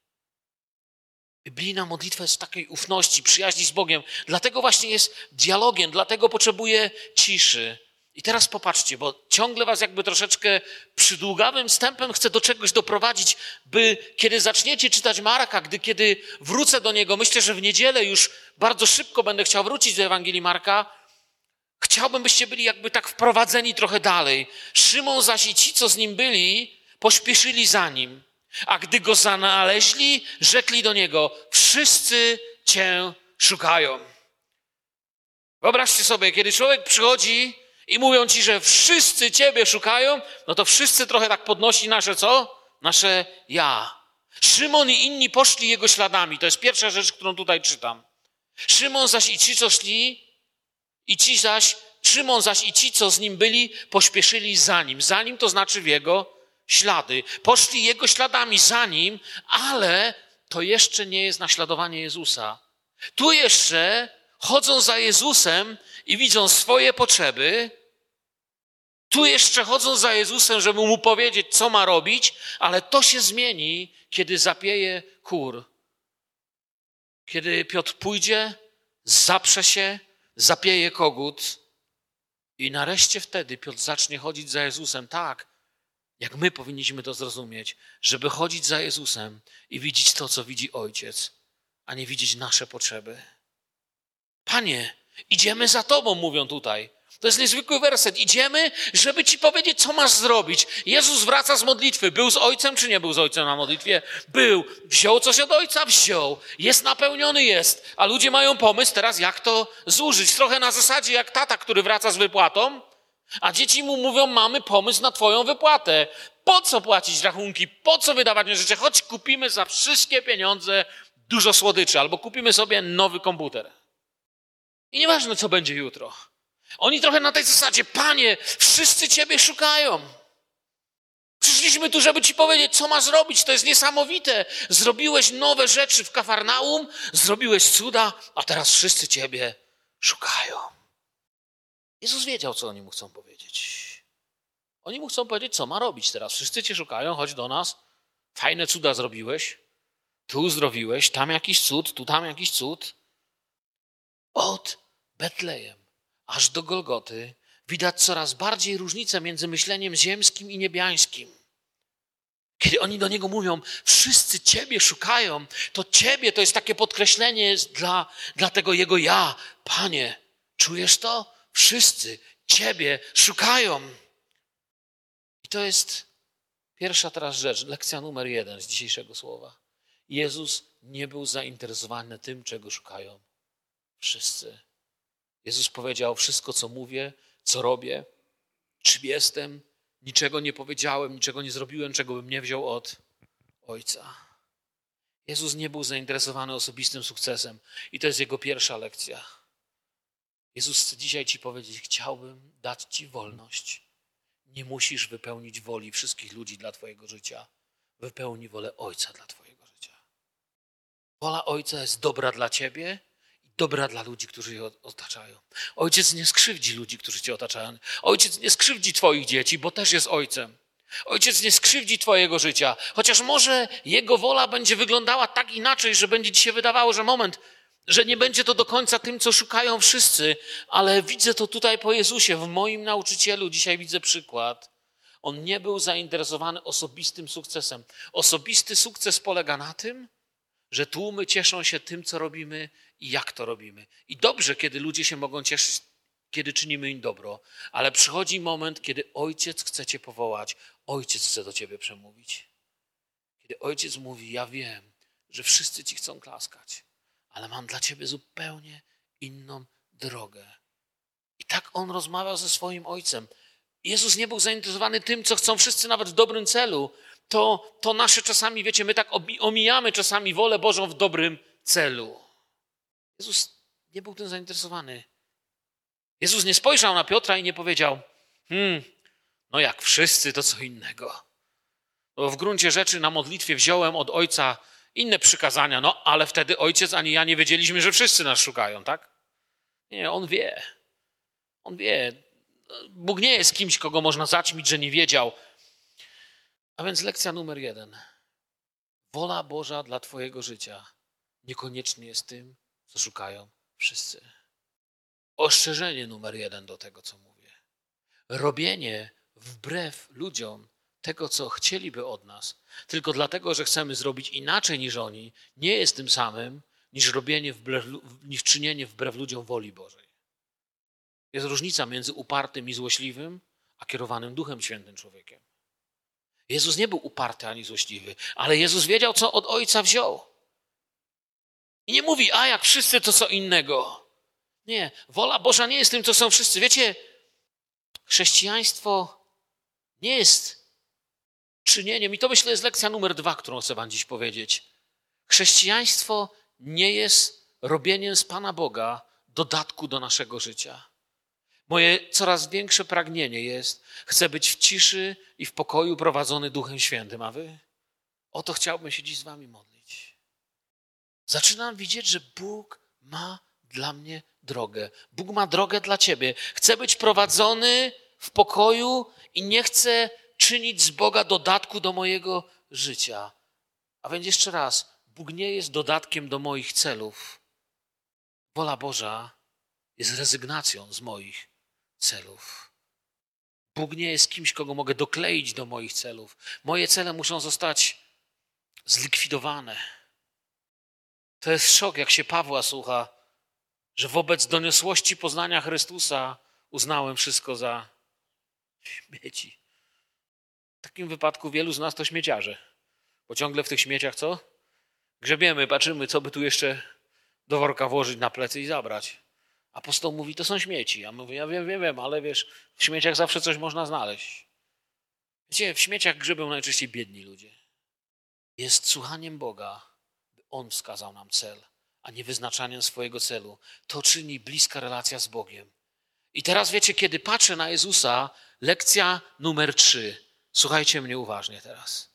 [1.46, 4.04] Biblijna modlitwa jest takiej ufności, przyjaźni z Bogiem.
[4.28, 7.78] Dlatego właśnie jest dialogiem, dlatego potrzebuje ciszy.
[8.16, 10.62] I teraz popatrzcie, bo ciągle was jakby troszeczkę
[10.96, 16.92] przydługawym wstępem chcę do czegoś doprowadzić, by kiedy zaczniecie czytać Marka, gdy kiedy wrócę do
[16.92, 20.94] niego, myślę, że w niedzielę już bardzo szybko będę chciał wrócić do Ewangelii Marka,
[21.84, 24.48] chciałbym, byście byli jakby tak wprowadzeni trochę dalej.
[24.74, 28.24] Szymon zaś i ci, co z nim byli, pośpieszyli za nim.
[28.66, 34.00] A gdy go znaleźli, rzekli do niego: Wszyscy cię szukają.
[35.62, 37.56] Wyobraźcie sobie, kiedy człowiek przychodzi
[37.88, 42.60] i mówią ci, że wszyscy ciebie szukają, no to wszyscy trochę tak podnosi nasze co?
[42.82, 44.04] Nasze ja.
[44.42, 46.40] Szymon i inni poszli jego śladami.
[46.40, 48.04] To jest pierwsza rzecz, którą tutaj czytam.
[48.56, 50.28] Szymon zaś i ci, co szli,
[51.08, 55.02] i ci zaś, Szymon zaś i ci, co z nim byli, pośpieszyli za nim.
[55.02, 56.38] Za nim to znaczy w jego
[56.74, 57.24] ślady.
[57.44, 60.14] Poszli jego śladami za nim, ale
[60.50, 62.60] to jeszcze nie jest naśladowanie Jezusa.
[63.16, 64.10] Tu jeszcze
[64.40, 67.72] chodzą za Jezusem i widzą swoje potrzeby.
[69.10, 73.96] Tu jeszcze chodzą za Jezusem, żeby mu powiedzieć, co ma robić, ale to się zmieni,
[74.10, 75.64] kiedy zapieje kur.
[77.26, 78.54] Kiedy Piotr pójdzie,
[79.04, 80.00] zaprze się,
[80.36, 81.60] zapieje kogut
[82.58, 85.08] i nareszcie wtedy Piotr zacznie chodzić za Jezusem.
[85.08, 85.53] Tak,
[86.24, 91.32] jak my powinniśmy to zrozumieć, żeby chodzić za Jezusem i widzieć to, co widzi Ojciec,
[91.86, 93.22] a nie widzieć nasze potrzeby.
[94.44, 94.96] Panie,
[95.30, 96.90] idziemy za Tobą, mówią tutaj.
[97.20, 98.18] To jest niezwykły werset.
[98.18, 100.68] Idziemy, żeby ci powiedzieć, co masz zrobić.
[100.86, 102.12] Jezus wraca z modlitwy.
[102.12, 104.02] Był z ojcem, czy nie był z ojcem na modlitwie?
[104.28, 104.64] Był.
[104.86, 105.86] Wziął coś od ojca?
[105.86, 106.40] Wziął.
[106.60, 107.94] Jest napełniony, jest.
[107.98, 110.34] A ludzie mają pomysł teraz, jak to zużyć.
[110.34, 112.82] Trochę na zasadzie jak tata, który wraca z wypłatą,
[113.42, 116.08] a dzieci mu mówią, mamy pomysł na twoją wypłatę.
[116.44, 117.68] Po co płacić rachunki?
[117.68, 118.76] Po co wydawać rzeczy?
[118.76, 120.86] Choć kupimy za wszystkie pieniądze
[121.30, 123.72] dużo słodyczy, albo kupimy sobie nowy komputer.
[124.92, 126.14] I nieważne, co będzie jutro.
[126.78, 130.02] Oni trochę na tej zasadzie, panie, wszyscy ciebie szukają.
[131.40, 133.44] Przyszliśmy tu, żeby ci powiedzieć, co masz zrobić.
[133.44, 134.46] To jest niesamowite.
[134.70, 139.56] Zrobiłeś nowe rzeczy w Kafarnaum, zrobiłeś cuda, a teraz wszyscy ciebie
[140.00, 140.73] szukają.
[142.04, 144.04] Jezus wiedział, co oni mu chcą powiedzieć.
[144.84, 146.34] Oni mu chcą powiedzieć, co ma robić teraz.
[146.34, 147.78] Wszyscy cię szukają, chodź do nas.
[148.34, 149.58] Fajne cuda zrobiłeś.
[150.28, 152.96] Tu uzdrowiłeś, tam jakiś cud, tu tam jakiś cud.
[154.34, 154.78] Od
[155.18, 155.78] Betlejem
[156.26, 157.34] aż do Golgoty
[157.68, 161.32] widać coraz bardziej różnicę między myśleniem ziemskim i niebiańskim.
[162.58, 168.14] Kiedy oni do niego mówią, wszyscy Ciebie szukają, to Ciebie to jest takie podkreślenie dla,
[168.36, 169.36] dla tego jego ja.
[169.64, 170.16] Panie,
[170.58, 171.33] czujesz to?
[171.54, 173.82] Wszyscy Ciebie szukają.
[175.44, 176.08] I to jest
[176.76, 179.60] pierwsza teraz rzecz, lekcja numer jeden z dzisiejszego słowa.
[180.10, 183.20] Jezus nie był zainteresowany tym, czego szukają
[184.00, 184.60] wszyscy.
[185.46, 187.14] Jezus powiedział: Wszystko, co mówię,
[187.44, 188.06] co robię,
[188.82, 189.62] czym jestem,
[190.02, 192.96] niczego nie powiedziałem, niczego nie zrobiłem, czego bym nie wziął od
[193.68, 194.18] Ojca.
[195.28, 197.60] Jezus nie był zainteresowany osobistym sukcesem,
[197.92, 199.43] i to jest jego pierwsza lekcja.
[200.56, 203.84] Jezus chce dzisiaj Ci powiedzieć: Chciałbym dać Ci wolność.
[204.48, 207.48] Nie musisz wypełnić woli wszystkich ludzi dla Twojego życia.
[208.00, 209.94] Wypełnij wolę Ojca dla Twojego życia.
[211.22, 213.00] Wola Ojca jest dobra dla Ciebie
[213.58, 215.38] dobra dla ludzi, którzy je otaczają.
[215.76, 217.78] Ojciec nie skrzywdzi ludzi, którzy cię otaczają.
[218.02, 220.58] Ojciec nie skrzywdzi twoich dzieci, bo też jest ojcem.
[221.06, 226.32] Ojciec nie skrzywdzi twojego życia, chociaż może jego wola będzie wyglądała tak inaczej, że będzie
[226.32, 227.40] ci się wydawało, że moment,
[227.88, 230.36] że nie będzie to do końca tym, co szukają wszyscy,
[230.68, 233.50] ale widzę to tutaj po Jezusie, w moim nauczycielu.
[233.50, 234.74] Dzisiaj widzę przykład.
[235.22, 237.84] On nie był zainteresowany osobistym sukcesem.
[238.14, 240.08] Osobisty sukces polega na tym,
[240.72, 242.70] że tłumy cieszą się tym, co robimy
[243.00, 243.88] i jak to robimy.
[244.08, 245.82] I dobrze, kiedy ludzie się mogą cieszyć,
[246.32, 247.42] kiedy czynimy im dobro,
[247.72, 250.56] ale przychodzi moment, kiedy ojciec chce cię powołać,
[250.88, 252.50] ojciec chce do ciebie przemówić.
[253.42, 254.92] Kiedy ojciec mówi: Ja wiem,
[255.30, 256.84] że wszyscy ci chcą klaskać,
[257.34, 258.82] ale mam dla ciebie zupełnie
[259.22, 260.46] inną drogę.
[261.40, 263.28] I tak on rozmawiał ze swoim ojcem.
[263.84, 266.92] Jezus nie był zainteresowany tym, co chcą wszyscy, nawet w dobrym celu.
[267.28, 269.08] To, to nasze czasami, wiecie, my tak
[269.40, 272.22] omijamy czasami wolę Bożą w dobrym celu.
[273.20, 273.64] Jezus
[273.96, 275.04] nie był tym zainteresowany.
[276.22, 278.00] Jezus nie spojrzał na Piotra i nie powiedział:
[278.50, 278.84] Hmm,
[279.50, 281.24] no jak wszyscy, to co innego.
[282.16, 284.58] Bo w gruncie rzeczy na modlitwie wziąłem od ojca
[284.96, 289.10] inne przykazania, no ale wtedy ojciec ani ja nie wiedzieliśmy, że wszyscy nas szukają, tak?
[289.92, 290.62] Nie, on wie.
[291.64, 292.24] On wie.
[292.90, 295.32] Bóg nie jest kimś, kogo można zaćmić, że nie wiedział.
[296.78, 297.98] A więc lekcja numer jeden.
[299.14, 300.86] Wola Boża dla Twojego życia
[301.44, 302.56] niekoniecznie jest tym,
[302.88, 304.30] co szukają wszyscy.
[305.38, 307.52] Ostrzeżenie numer jeden do tego, co mówię.
[308.30, 310.70] Robienie wbrew ludziom
[311.04, 315.96] tego, co chcieliby od nas, tylko dlatego, że chcemy zrobić inaczej niż oni, nie jest
[315.96, 316.62] tym samym
[316.94, 317.86] niż robienie wbrew,
[318.24, 320.04] niż czynienie wbrew ludziom woli Bożej.
[321.34, 323.40] Jest różnica między upartym i złośliwym,
[323.78, 325.40] a kierowanym Duchem Świętym człowiekiem.
[326.50, 330.26] Jezus nie był uparty ani złośliwy, ale Jezus wiedział, co od Ojca wziął.
[331.88, 334.06] I nie mówi, a jak wszyscy to co innego.
[334.66, 336.60] Nie, wola Boża nie jest tym, co są wszyscy.
[336.60, 336.96] Wiecie,
[338.06, 339.26] chrześcijaństwo
[340.02, 340.63] nie jest
[341.64, 344.64] czynieniem, i to myślę jest lekcja numer dwa, którą chcę Wam dziś powiedzieć.
[345.26, 350.90] Chrześcijaństwo nie jest robieniem z Pana Boga dodatku do naszego życia.
[351.70, 357.22] Moje coraz większe pragnienie jest, chcę być w ciszy i w pokoju prowadzony Duchem Świętym,
[357.22, 357.60] a Wy?
[358.32, 360.18] O to chciałbym się dziś z Wami modlić.
[361.26, 364.90] Zaczynam widzieć, że Bóg ma dla mnie drogę.
[365.12, 366.34] Bóg ma drogę dla ciebie.
[366.54, 370.10] Chcę być prowadzony w pokoju i nie chcę
[370.48, 373.32] czynić z Boga dodatku do mojego życia.
[374.02, 377.40] A więc jeszcze raz, Bóg nie jest dodatkiem do moich celów.
[378.56, 379.32] Wola Boża
[379.98, 381.50] jest rezygnacją z moich
[381.98, 382.72] celów.
[383.76, 386.38] Bóg nie jest kimś, kogo mogę dokleić do moich celów.
[386.64, 388.02] Moje cele muszą zostać
[388.86, 389.78] zlikwidowane.
[391.40, 393.08] To jest szok, jak się Pawła słucha,
[393.96, 396.38] że wobec doniosłości poznania Chrystusa
[396.70, 397.90] uznałem wszystko za
[398.82, 399.63] śmieci.
[400.84, 402.58] W takim wypadku wielu z nas to śmieciarze.
[403.28, 404.40] Bo ciągle w tych śmieciach co?
[405.22, 406.82] Grzebiemy, patrzymy, co by tu jeszcze
[407.48, 409.22] do worka włożyć na plecy i zabrać.
[409.72, 411.06] Apostoł mówi, to są śmieci.
[411.06, 414.48] A mówię, ja wiem, wiem, wiem, ale wiesz, w śmieciach zawsze coś można znaleźć.
[415.50, 417.52] Wiecie, w śmieciach grzebią najczęściej biedni ludzie.
[418.58, 419.82] Jest słuchaniem Boga,
[420.36, 421.64] by On wskazał nam cel,
[422.02, 423.58] a nie wyznaczaniem swojego celu.
[423.88, 425.72] To czyni bliska relacja z Bogiem.
[426.34, 428.30] I teraz wiecie, kiedy patrzę na Jezusa,
[428.62, 430.23] lekcja numer trzy.
[430.54, 432.10] Słuchajcie mnie uważnie teraz.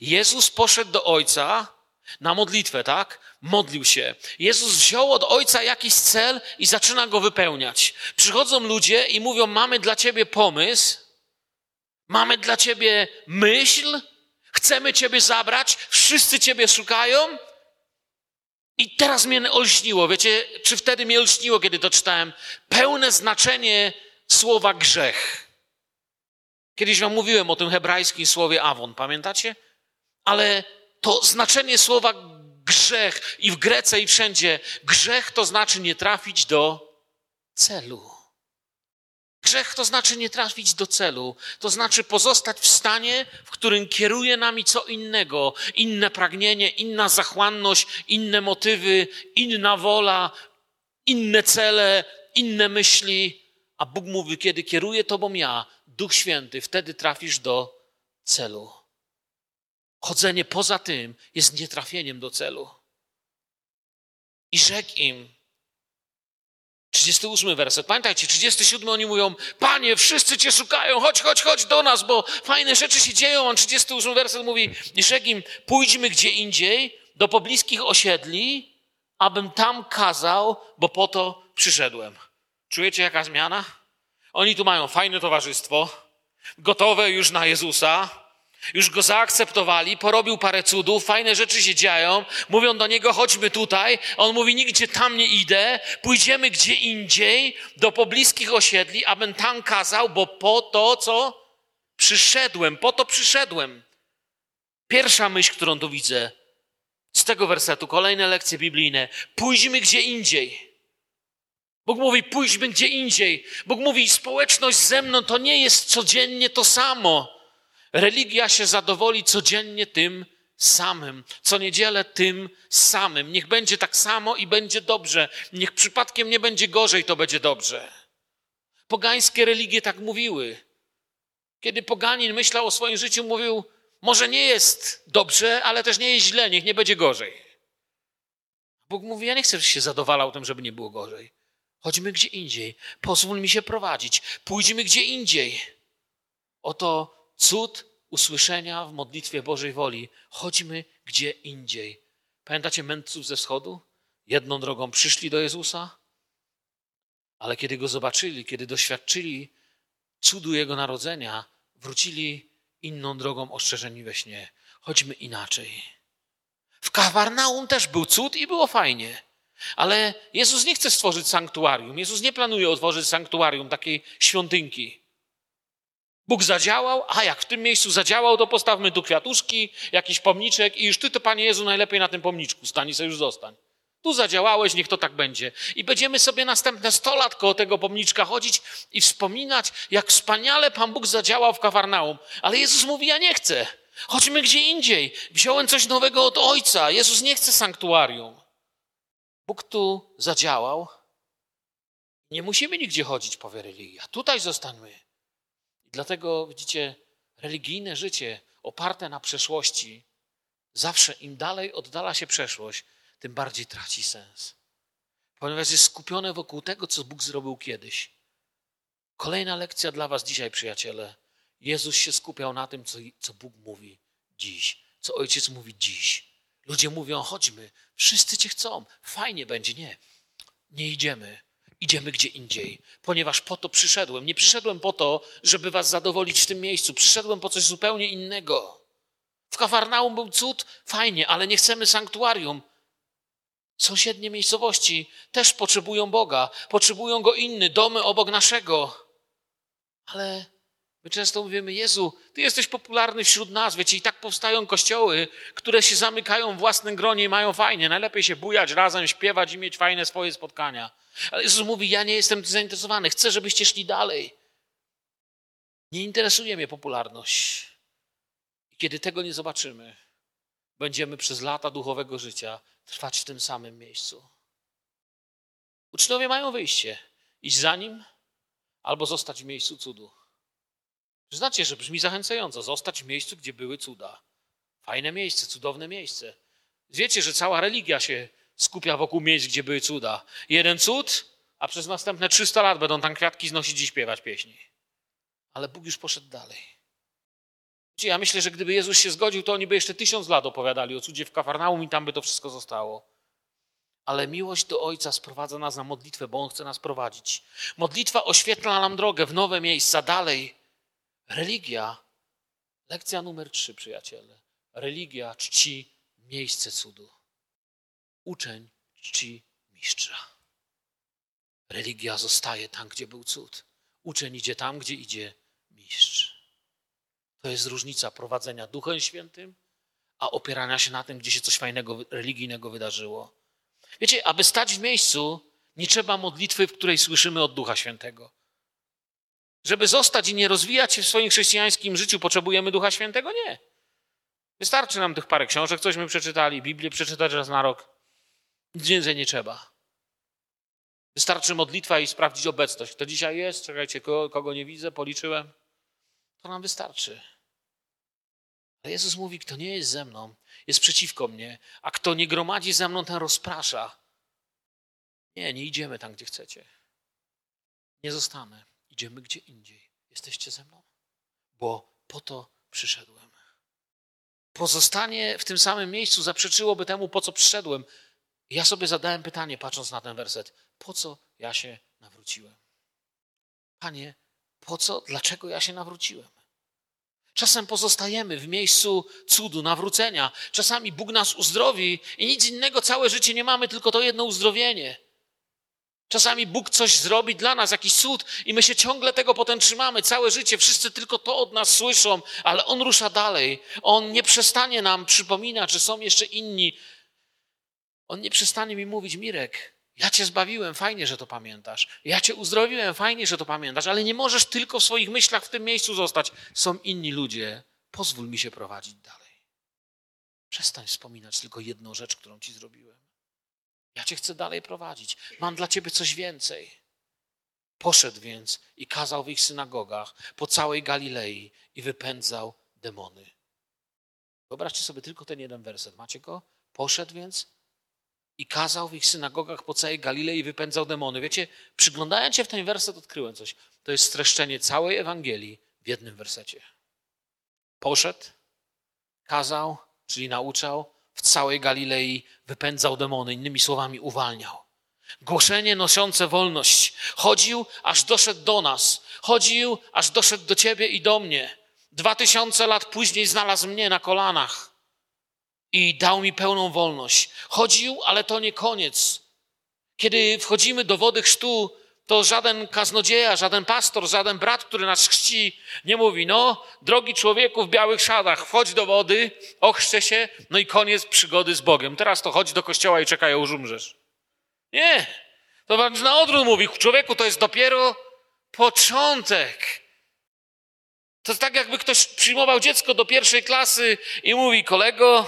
[0.00, 1.66] Jezus poszedł do Ojca
[2.20, 3.20] na modlitwę, tak?
[3.42, 4.14] Modlił się.
[4.38, 7.94] Jezus wziął od Ojca jakiś cel i zaczyna go wypełniać.
[8.16, 10.98] Przychodzą ludzie i mówią: Mamy dla ciebie pomysł,
[12.08, 14.00] mamy dla ciebie myśl,
[14.52, 17.38] chcemy ciebie zabrać, wszyscy ciebie szukają.
[18.78, 20.08] I teraz mnie olśniło.
[20.08, 22.32] Wiecie, czy wtedy mnie olśniło, kiedy to czytałem?
[22.68, 23.92] Pełne znaczenie
[24.28, 25.45] słowa grzech.
[26.76, 29.56] Kiedyś wam mówiłem o tym hebrajskim słowie awon, pamiętacie?
[30.24, 30.64] Ale
[31.00, 32.14] to znaczenie słowa
[32.64, 36.92] grzech i w Grece i wszędzie, grzech to znaczy nie trafić do
[37.54, 38.10] celu.
[39.42, 44.36] Grzech to znaczy nie trafić do celu, to znaczy pozostać w stanie, w którym kieruje
[44.36, 50.30] nami co innego, inne pragnienie, inna zachłanność, inne motywy, inna wola,
[51.06, 53.42] inne cele, inne myśli.
[53.78, 57.82] A Bóg mówi, kiedy kieruje tobą ja, Duch Święty, wtedy trafisz do
[58.24, 58.72] celu.
[60.00, 62.70] Chodzenie poza tym jest nietrafieniem do celu.
[64.52, 65.36] I rzekł im,
[66.90, 67.86] 38 werset.
[67.86, 72.76] Pamiętajcie, 37 oni mówią, Panie, wszyscy Cię szukają, chodź, chodź, chodź do nas, bo fajne
[72.76, 73.48] rzeczy się dzieją.
[73.48, 78.76] On 38 werset mówi, i rzekł im, pójdźmy gdzie indziej, do pobliskich osiedli,
[79.18, 82.16] abym tam kazał, bo po to przyszedłem.
[82.68, 83.64] Czujecie jaka zmiana?
[84.36, 85.88] Oni tu mają fajne towarzystwo,
[86.58, 88.10] gotowe już na Jezusa,
[88.74, 92.24] już go zaakceptowali, porobił parę cudów, fajne rzeczy się dzieją.
[92.48, 93.98] Mówią do niego, chodźmy tutaj.
[94.16, 100.08] On mówi, nigdzie tam nie idę, pójdziemy gdzie indziej, do pobliskich osiedli, abym tam kazał,
[100.08, 101.46] bo po to, co
[101.96, 103.82] przyszedłem, po to przyszedłem.
[104.88, 106.30] Pierwsza myśl, którą tu widzę
[107.12, 109.08] z tego wersetu, kolejne lekcje biblijne.
[109.34, 110.65] Pójdźmy gdzie indziej.
[111.86, 113.44] Bóg mówi, pójdźmy gdzie indziej.
[113.66, 117.36] Bóg mówi, społeczność ze mną to nie jest codziennie to samo.
[117.92, 123.32] Religia się zadowoli codziennie tym samym, co niedzielę tym samym.
[123.32, 125.28] Niech będzie tak samo i będzie dobrze.
[125.52, 127.92] Niech przypadkiem nie będzie gorzej, to będzie dobrze.
[128.88, 130.56] Pogańskie religie tak mówiły.
[131.60, 133.64] Kiedy poganin myślał o swoim życiu, mówił:
[134.02, 137.32] Może nie jest dobrze, ale też nie jest źle, niech nie będzie gorzej.
[138.88, 141.35] Bóg mówi: Ja nie chcę, żebyś się zadowalał tym, żeby nie było gorzej.
[141.80, 142.76] Chodźmy gdzie indziej.
[143.00, 144.22] Pozwól mi się prowadzić.
[144.44, 145.60] Pójdźmy gdzie indziej.
[146.62, 150.08] Oto cud usłyszenia w modlitwie Bożej woli.
[150.30, 152.02] Chodźmy gdzie indziej.
[152.44, 153.80] Pamiętacie mędrców ze wschodu?
[154.26, 155.96] Jedną drogą przyszli do Jezusa,
[157.38, 159.52] ale kiedy go zobaczyli, kiedy doświadczyli
[160.20, 161.44] cudu Jego narodzenia,
[161.76, 162.50] wrócili
[162.82, 164.48] inną drogą ostrzeżeni we śnie.
[164.80, 165.82] Chodźmy inaczej.
[166.80, 169.22] W Kawarnaum też był cud i było fajnie.
[169.76, 171.98] Ale Jezus nie chce stworzyć sanktuarium.
[171.98, 175.02] Jezus nie planuje otworzyć sanktuarium, takiej świątynki.
[176.28, 180.86] Bóg zadziałał, a jak w tym miejscu zadziałał, to postawmy tu kwiatuszki, jakiś pomniczek i
[180.86, 183.56] już ty to, Panie Jezu, najlepiej na tym pomniczku stań i sobie już zostań.
[184.02, 185.52] Tu zadziałałeś, niech to tak będzie.
[185.76, 190.92] I będziemy sobie następne sto lat koło tego pomniczka chodzić i wspominać, jak wspaniale Pan
[190.92, 192.18] Bóg zadziałał w Kawarnaum.
[192.42, 193.66] Ale Jezus mówi, ja nie chcę.
[194.06, 195.14] Chodźmy gdzie indziej.
[195.30, 196.90] Wziąłem coś nowego od Ojca.
[196.90, 198.40] Jezus nie chce sanktuarium.
[199.46, 200.88] Bóg tu zadziałał.
[202.30, 204.08] Nie musimy nigdzie chodzić, powie religia.
[204.08, 205.00] Tutaj zostańmy.
[205.92, 206.94] Dlatego widzicie,
[207.36, 210.04] religijne życie oparte na przeszłości,
[210.74, 212.84] zawsze im dalej oddala się przeszłość,
[213.20, 214.54] tym bardziej traci sens.
[215.38, 218.10] Ponieważ jest skupione wokół tego, co Bóg zrobił kiedyś.
[219.16, 221.14] Kolejna lekcja dla Was dzisiaj, przyjaciele.
[221.60, 223.98] Jezus się skupiał na tym, co, co Bóg mówi
[224.38, 226.35] dziś, co Ojciec mówi dziś.
[226.66, 229.74] Ludzie mówią, chodźmy, wszyscy Cię chcą, fajnie będzie.
[229.74, 229.96] Nie,
[230.70, 231.46] nie idziemy.
[231.80, 234.26] Idziemy gdzie indziej, ponieważ po to przyszedłem.
[234.26, 236.94] Nie przyszedłem po to, żeby was zadowolić w tym miejscu.
[236.94, 238.80] Przyszedłem po coś zupełnie innego.
[239.50, 242.62] W Kafarnaum był cud, fajnie, ale nie chcemy sanktuarium.
[243.78, 249.06] Sąsiednie miejscowości też potrzebują Boga, potrzebują Go inny, domy obok naszego.
[250.06, 250.44] Ale
[251.06, 255.82] My często mówimy, Jezu, Ty jesteś popularny wśród nas, wiecie, i tak powstają kościoły, które
[255.82, 257.88] się zamykają w własnym gronie i mają fajnie.
[257.88, 260.90] Najlepiej się bujać razem, śpiewać i mieć fajne swoje spotkania.
[261.30, 264.34] Ale Jezus mówi, ja nie jestem zainteresowany, chcę, żebyście szli dalej.
[265.92, 267.70] Nie interesuje mnie popularność.
[268.72, 269.96] I kiedy tego nie zobaczymy,
[270.78, 274.28] będziemy przez lata duchowego życia trwać w tym samym miejscu.
[275.92, 276.98] Uczniowie mają wyjście.
[277.42, 278.04] Iść za nim
[278.82, 280.15] albo zostać w miejscu cudu.
[281.30, 282.62] Znacie, że brzmi zachęcająco.
[282.62, 284.22] Zostać w miejscu, gdzie były cuda.
[284.82, 286.34] Fajne miejsce, cudowne miejsce.
[286.90, 290.24] Wiecie, że cała religia się skupia wokół miejsc, gdzie były cuda.
[290.48, 291.26] Jeden cud,
[291.58, 294.58] a przez następne 300 lat będą tam kwiatki znosić i śpiewać pieśni.
[295.54, 296.76] Ale Bóg już poszedł dalej.
[298.02, 301.00] Ja myślę, że gdyby Jezus się zgodził, to oni by jeszcze tysiąc lat opowiadali o
[301.00, 303.06] cudzie w Kafarnaum i tam by to wszystko zostało.
[304.04, 307.42] Ale miłość do Ojca sprowadza nas na modlitwę, bo On chce nas prowadzić.
[307.76, 310.55] Modlitwa oświetla nam drogę w nowe miejsca, dalej.
[311.28, 312.04] Religia,
[312.88, 314.40] lekcja numer trzy, przyjaciele.
[314.74, 317.10] Religia czci miejsce cudu.
[318.24, 318.68] Uczeń
[319.00, 320.36] czci mistrza.
[321.68, 323.64] Religia zostaje tam, gdzie był cud.
[324.02, 325.34] Uczeń idzie tam, gdzie idzie
[325.70, 326.36] mistrz.
[327.40, 329.54] To jest różnica prowadzenia Duchem Świętym,
[330.18, 333.32] a opierania się na tym, gdzie się coś fajnego, religijnego wydarzyło.
[334.00, 338.32] Wiecie, aby stać w miejscu, nie trzeba modlitwy, w której słyszymy od Ducha Świętego.
[339.66, 343.32] Żeby zostać i nie rozwijać się w swoim chrześcijańskim życiu, potrzebujemy Ducha Świętego?
[343.32, 343.58] Nie.
[344.60, 347.88] Wystarczy nam tych parę książek, cośmy przeczytali, Biblię przeczytać raz na rok.
[348.74, 349.72] Nic więcej nie trzeba.
[351.14, 352.92] Wystarczy modlitwa i sprawdzić obecność.
[352.92, 353.64] Kto dzisiaj jest?
[353.64, 355.52] Czekajcie, kogo, kogo nie widzę, policzyłem.
[356.42, 357.20] To nam wystarczy.
[358.82, 360.34] Ale Jezus mówi, kto nie jest ze mną,
[360.66, 363.98] jest przeciwko mnie, a kto nie gromadzi ze mną, ten rozprasza.
[365.36, 366.68] Nie, nie idziemy tam, gdzie chcecie.
[368.02, 368.75] Nie zostanę.
[368.96, 369.90] Idziemy gdzie indziej.
[370.10, 370.82] Jesteście ze mną?
[371.58, 373.30] Bo po to przyszedłem.
[374.52, 377.84] Pozostanie w tym samym miejscu zaprzeczyłoby temu, po co przyszedłem.
[378.50, 382.56] Ja sobie zadałem pytanie, patrząc na ten werset: po co ja się nawróciłem?
[383.78, 384.14] Panie,
[384.60, 386.28] po co, dlaczego ja się nawróciłem?
[387.34, 390.32] Czasem pozostajemy w miejscu cudu, nawrócenia.
[390.52, 395.05] Czasami Bóg nas uzdrowi i nic innego całe życie nie mamy, tylko to jedno uzdrowienie.
[396.08, 400.02] Czasami Bóg coś zrobi dla nas, jakiś cud, i my się ciągle tego potem trzymamy
[400.02, 400.58] całe życie.
[400.58, 403.62] Wszyscy tylko to od nas słyszą, ale On rusza dalej.
[403.82, 406.78] On nie przestanie nam przypominać, że są jeszcze inni.
[408.08, 412.00] On nie przestanie mi mówić, Mirek, ja cię zbawiłem, fajnie, że to pamiętasz.
[412.04, 415.48] Ja cię uzdrowiłem, fajnie, że to pamiętasz, ale nie możesz tylko w swoich myślach w
[415.48, 416.32] tym miejscu zostać.
[416.54, 417.62] Są inni ludzie.
[417.90, 419.42] Pozwól mi się prowadzić dalej.
[420.48, 423.05] Przestań wspominać tylko jedną rzecz, którą ci zrobiłem.
[423.96, 425.16] Ja cię chcę dalej prowadzić.
[425.40, 426.70] Mam dla ciebie coś więcej.
[427.78, 433.30] Poszedł więc i kazał w ich synagogach po całej Galilei i wypędzał demony.
[434.48, 435.96] Wyobraźcie sobie tylko ten jeden werset.
[435.96, 436.42] Macie go?
[436.72, 437.46] Poszedł więc
[438.38, 441.20] i kazał w ich synagogach po całej Galilei i wypędzał demony.
[441.20, 443.56] Wiecie, przyglądając się w ten werset, odkryłem coś.
[443.82, 446.60] To jest streszczenie całej Ewangelii w jednym wersecie.
[447.78, 448.24] Poszedł,
[449.24, 454.56] kazał, czyli nauczał, w całej Galilei wypędzał demony, innymi słowami uwalniał.
[455.20, 456.94] Głoszenie noszące wolność.
[457.16, 459.02] Chodził, aż doszedł do nas.
[459.22, 461.56] Chodził, aż doszedł do ciebie i do mnie.
[461.92, 464.72] Dwa tysiące lat później znalazł mnie na kolanach
[465.72, 467.30] i dał mi pełną wolność.
[467.48, 469.22] Chodził, ale to nie koniec.
[469.96, 475.60] Kiedy wchodzimy do wody chrztu, to żaden kaznodzieja, żaden pastor, żaden brat, który nas chrzci,
[475.84, 480.66] nie mówi, no, drogi człowieku w białych szadach, wchodź do wody, ochrzczę się, no i
[480.66, 481.96] koniec przygody z Bogiem.
[481.96, 483.96] Teraz to chodź do kościoła i czekaj, już umrzesz.
[484.72, 485.06] Nie.
[485.66, 487.96] To wręcz na odwrót mówi, człowieku, to jest dopiero
[488.50, 489.82] początek.
[491.22, 495.26] To tak, jakby ktoś przyjmował dziecko do pierwszej klasy i mówi, kolego,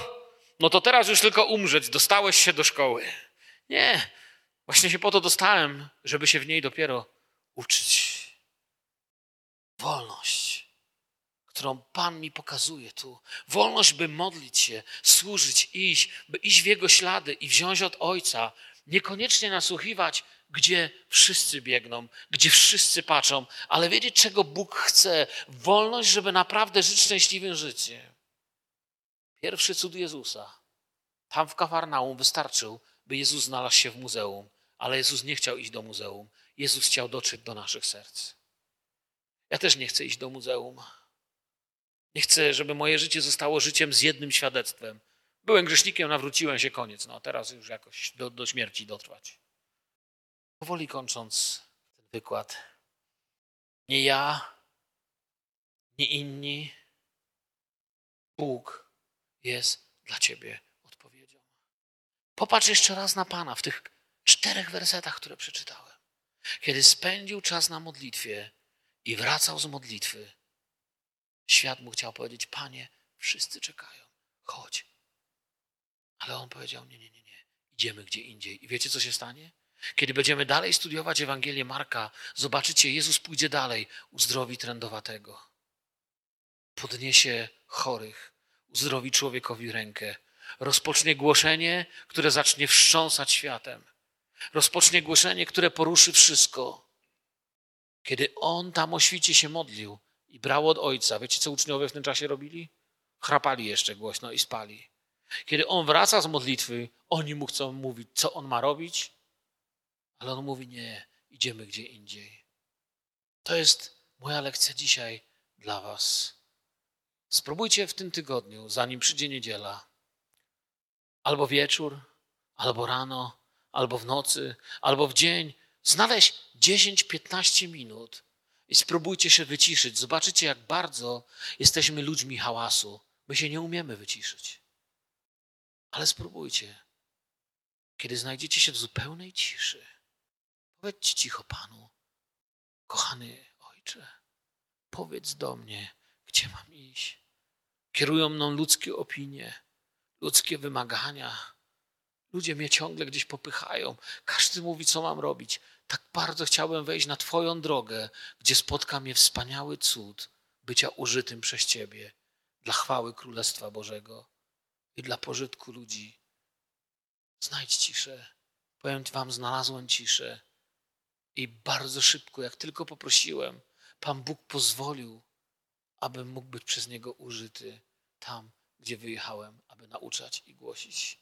[0.61, 3.05] no to teraz już tylko umrzeć, dostałeś się do szkoły.
[3.69, 4.11] Nie,
[4.69, 7.07] właśnie się po to dostałem, żeby się w niej dopiero
[7.55, 8.19] uczyć.
[9.79, 10.69] Wolność,
[11.47, 13.19] którą Pan mi pokazuje tu.
[13.49, 18.53] Wolność, by modlić się, służyć, iść, by iść w Jego ślady i wziąć od Ojca.
[18.87, 25.27] Niekoniecznie nasłuchiwać, gdzie wszyscy biegną, gdzie wszyscy patrzą, ale wiedzieć, czego Bóg chce.
[25.49, 28.13] Wolność, żeby naprawdę żyć szczęśliwym życiem.
[29.41, 30.59] Pierwszy cud Jezusa.
[31.29, 35.71] Tam w Kafarnaum wystarczył, by Jezus znalazł się w muzeum, ale Jezus nie chciał iść
[35.71, 36.29] do muzeum.
[36.57, 38.35] Jezus chciał dotrzeć do naszych serc.
[39.51, 40.81] Ja też nie chcę iść do muzeum.
[42.15, 45.01] Nie chcę, żeby moje życie zostało życiem z jednym świadectwem.
[45.43, 47.07] Byłem grzesznikiem, nawróciłem się, koniec.
[47.07, 49.41] No teraz już jakoś do, do śmierci dotrwać.
[50.59, 51.63] Powoli kończąc
[51.97, 52.57] ten wykład.
[53.89, 54.55] Nie ja,
[55.99, 56.75] nie inni.
[58.39, 58.91] Bóg
[59.43, 61.39] jest dla ciebie odpowiedzią.
[62.35, 63.83] Popatrz jeszcze raz na Pana w tych
[64.29, 65.97] czterech wersetach, które przeczytałem.
[66.61, 68.51] Kiedy spędził czas na modlitwie
[69.05, 70.33] i wracał z modlitwy,
[71.47, 74.05] świat mu chciał powiedzieć: Panie, wszyscy czekają,
[74.43, 74.87] chodź.
[76.19, 78.65] Ale on powiedział: Nie, nie, nie, nie, idziemy gdzie indziej.
[78.65, 79.51] I wiecie, co się stanie?
[79.95, 85.51] Kiedy będziemy dalej studiować Ewangelię Marka, zobaczycie, Jezus pójdzie dalej, uzdrowi trędowatego,
[86.75, 88.33] podniesie chorych,
[88.69, 90.17] uzdrowi człowiekowi rękę,
[90.61, 93.85] rozpocznie głoszenie, które zacznie wstrząsać światem,
[94.55, 96.89] rozpocznie głoszenie, które poruszy wszystko.
[98.03, 101.93] Kiedy On tam o świcie się modlił i brał od Ojca, wiecie, co uczniowie w
[101.93, 102.69] tym czasie robili?
[103.21, 104.91] Chrapali jeszcze głośno i spali.
[105.47, 109.13] Kiedy On wraca z modlitwy, oni mu chcą mówić, co On ma robić,
[110.19, 112.45] ale on mówi: Nie, idziemy gdzie indziej.
[113.43, 115.25] To jest moja lekcja dzisiaj
[115.59, 116.35] dla Was.
[117.29, 119.89] Spróbujcie w tym tygodniu, zanim przyjdzie niedziela,
[121.23, 122.01] albo wieczór,
[122.55, 123.38] albo rano,
[123.73, 128.25] albo w nocy, albo w dzień, znaleźć 10-15 minut
[128.69, 129.99] i spróbujcie się wyciszyć.
[129.99, 131.27] Zobaczycie, jak bardzo
[131.59, 133.01] jesteśmy ludźmi hałasu.
[133.29, 134.63] My się nie umiemy wyciszyć.
[135.91, 136.79] Ale spróbujcie.
[137.97, 139.99] Kiedy znajdziecie się w zupełnej ciszy,
[140.81, 141.89] Powiedzcie cicho Panu,
[142.87, 144.07] kochany Ojcze,
[144.91, 145.95] powiedz do mnie,
[146.27, 147.25] gdzie mam iść.
[147.93, 149.63] Kierują mną ludzkie opinie,
[150.21, 151.55] ludzkie wymagania.
[152.33, 153.97] Ludzie mnie ciągle gdzieś popychają.
[154.25, 155.61] Każdy mówi, co mam robić.
[155.87, 160.31] Tak bardzo chciałbym wejść na Twoją drogę, gdzie spotka mnie wspaniały cud
[160.63, 162.13] bycia użytym przez Ciebie
[162.63, 164.29] dla chwały Królestwa Bożego
[164.97, 166.21] i dla pożytku ludzi.
[167.41, 168.27] Znajdź ciszę.
[168.79, 170.41] Powiem Wam, znalazłem ciszę.
[171.37, 173.61] I bardzo szybko, jak tylko poprosiłem,
[174.01, 175.23] Pan Bóg pozwolił,
[176.01, 177.81] abym mógł być przez Niego użyty
[178.19, 181.21] tam, gdzie wyjechałem, aby nauczać i głosić.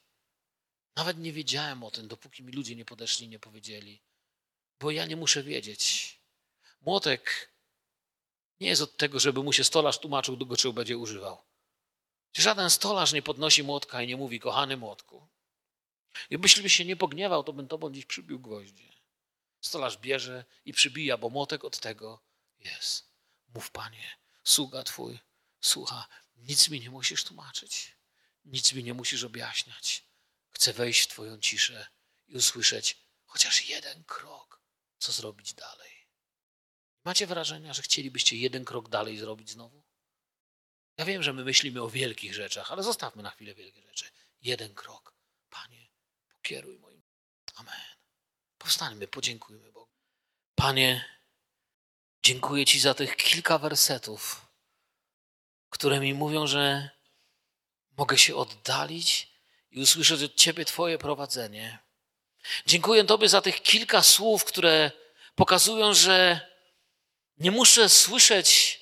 [0.97, 4.01] Nawet nie wiedziałem o tym, dopóki mi ludzie nie podeszli nie powiedzieli,
[4.79, 6.17] bo ja nie muszę wiedzieć.
[6.81, 7.51] Młotek
[8.59, 11.37] nie jest od tego, żeby mu się stolarz tłumaczył, do czego będzie używał.
[12.33, 15.27] Żaden stolarz nie podnosi młotka i nie mówi, kochany młotku.
[16.29, 18.93] Gdybyś się nie pogniewał, to bym tobą dziś przybił gwoździe.
[19.61, 22.21] Stolarz bierze i przybija, bo młotek od tego
[22.59, 23.09] jest.
[23.53, 25.19] Mów, Panie, sługa Twój
[25.61, 26.07] słucha.
[26.37, 27.95] Nic mi nie musisz tłumaczyć.
[28.45, 30.06] Nic mi nie musisz objaśniać.
[30.57, 31.87] Chcę wejść w Twoją ciszę
[32.27, 34.61] i usłyszeć chociaż jeden krok,
[34.97, 36.07] co zrobić dalej.
[37.05, 39.83] Macie wrażenie, że chcielibyście jeden krok dalej zrobić znowu?
[40.97, 44.09] Ja wiem, że my myślimy o wielkich rzeczach, ale zostawmy na chwilę wielkie rzeczy.
[44.41, 45.13] Jeden krok.
[45.49, 45.87] Panie,
[46.29, 47.03] pokieruj moim.
[47.55, 47.95] Amen.
[48.57, 49.91] Powstańmy, podziękujmy Bogu.
[50.55, 51.19] Panie,
[52.23, 54.47] dziękuję Ci za tych kilka wersetów,
[55.69, 56.89] które mi mówią, że
[57.97, 59.36] mogę się oddalić
[59.71, 61.79] i usłyszeć od Ciebie Twoje prowadzenie.
[62.65, 64.91] Dziękuję Tobie za tych kilka słów, które
[65.35, 66.41] pokazują, że
[67.37, 68.79] nie muszę słyszeć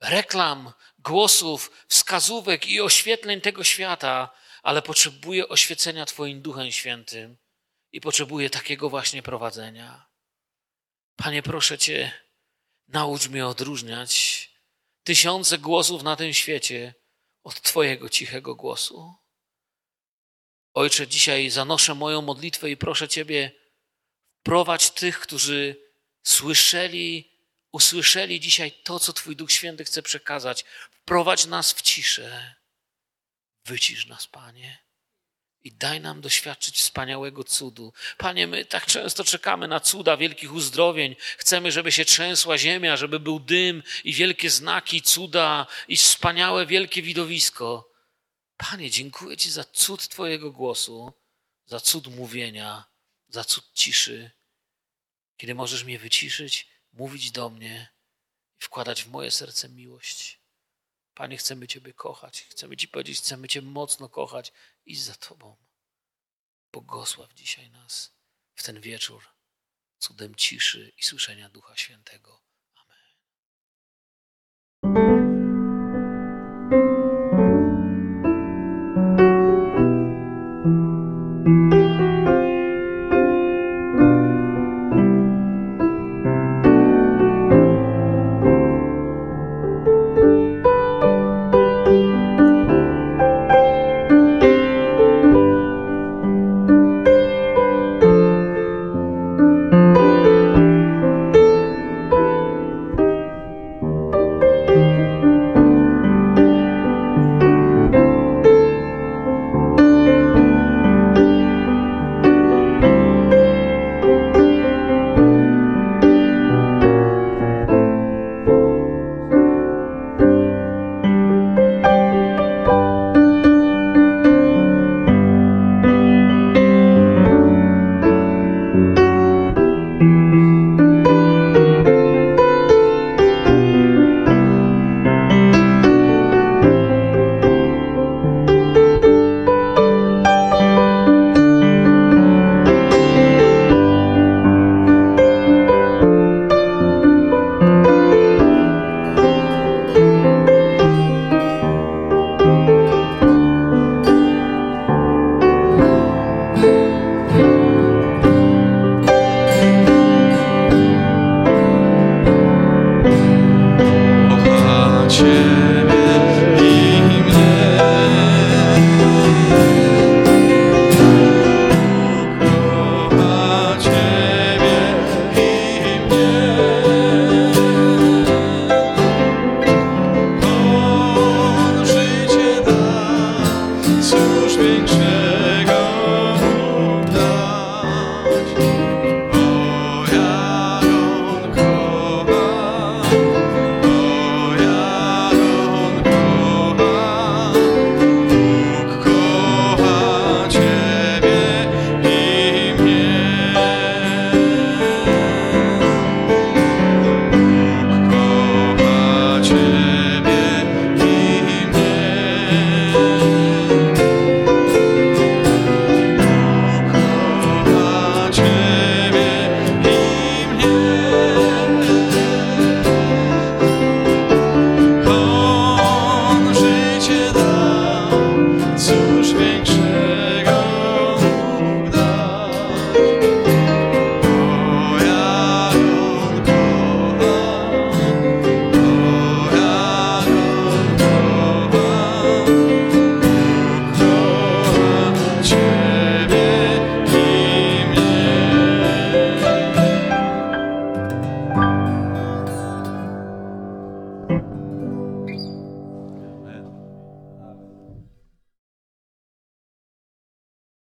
[0.00, 7.36] reklam, głosów, wskazówek i oświetleń tego świata, ale potrzebuję oświecenia Twoim Duchem Świętym
[7.92, 10.06] i potrzebuję takiego właśnie prowadzenia.
[11.16, 12.12] Panie, proszę Cię,
[12.88, 14.50] naucz mnie odróżniać
[15.04, 16.94] tysiące głosów na tym świecie
[17.42, 19.14] od Twojego cichego głosu.
[20.74, 23.52] Ojcze, dzisiaj zanoszę moją modlitwę i proszę Ciebie,
[24.42, 25.76] prowadź tych, którzy
[26.22, 27.30] słyszeli,
[27.72, 30.64] usłyszeli dzisiaj to, co Twój Duch Święty chce przekazać.
[30.90, 32.54] Wprowadź nas w ciszę.
[33.64, 34.82] Wycisz nas, Panie
[35.64, 37.92] i daj nam doświadczyć wspaniałego cudu.
[38.18, 41.16] Panie, my tak często czekamy na cuda wielkich uzdrowień.
[41.38, 47.02] Chcemy, żeby się trzęsła ziemia, żeby był dym i wielkie znaki, cuda i wspaniałe, wielkie
[47.02, 47.91] widowisko.
[48.70, 51.12] Panie, dziękuję Ci za cud Twojego głosu,
[51.66, 52.84] za cud mówienia,
[53.28, 54.30] za cud ciszy.
[55.36, 57.94] Kiedy możesz mnie wyciszyć, mówić do mnie
[58.60, 60.40] i wkładać w moje serce miłość.
[61.14, 62.42] Panie, chcemy Ciebie kochać.
[62.42, 64.52] Chcemy Ci powiedzieć, chcemy Cię mocno kochać
[64.86, 65.56] i za Tobą.
[66.72, 68.12] Błogosław dzisiaj nas
[68.54, 69.24] w ten wieczór
[69.98, 72.51] cudem ciszy i słyszenia Ducha Świętego.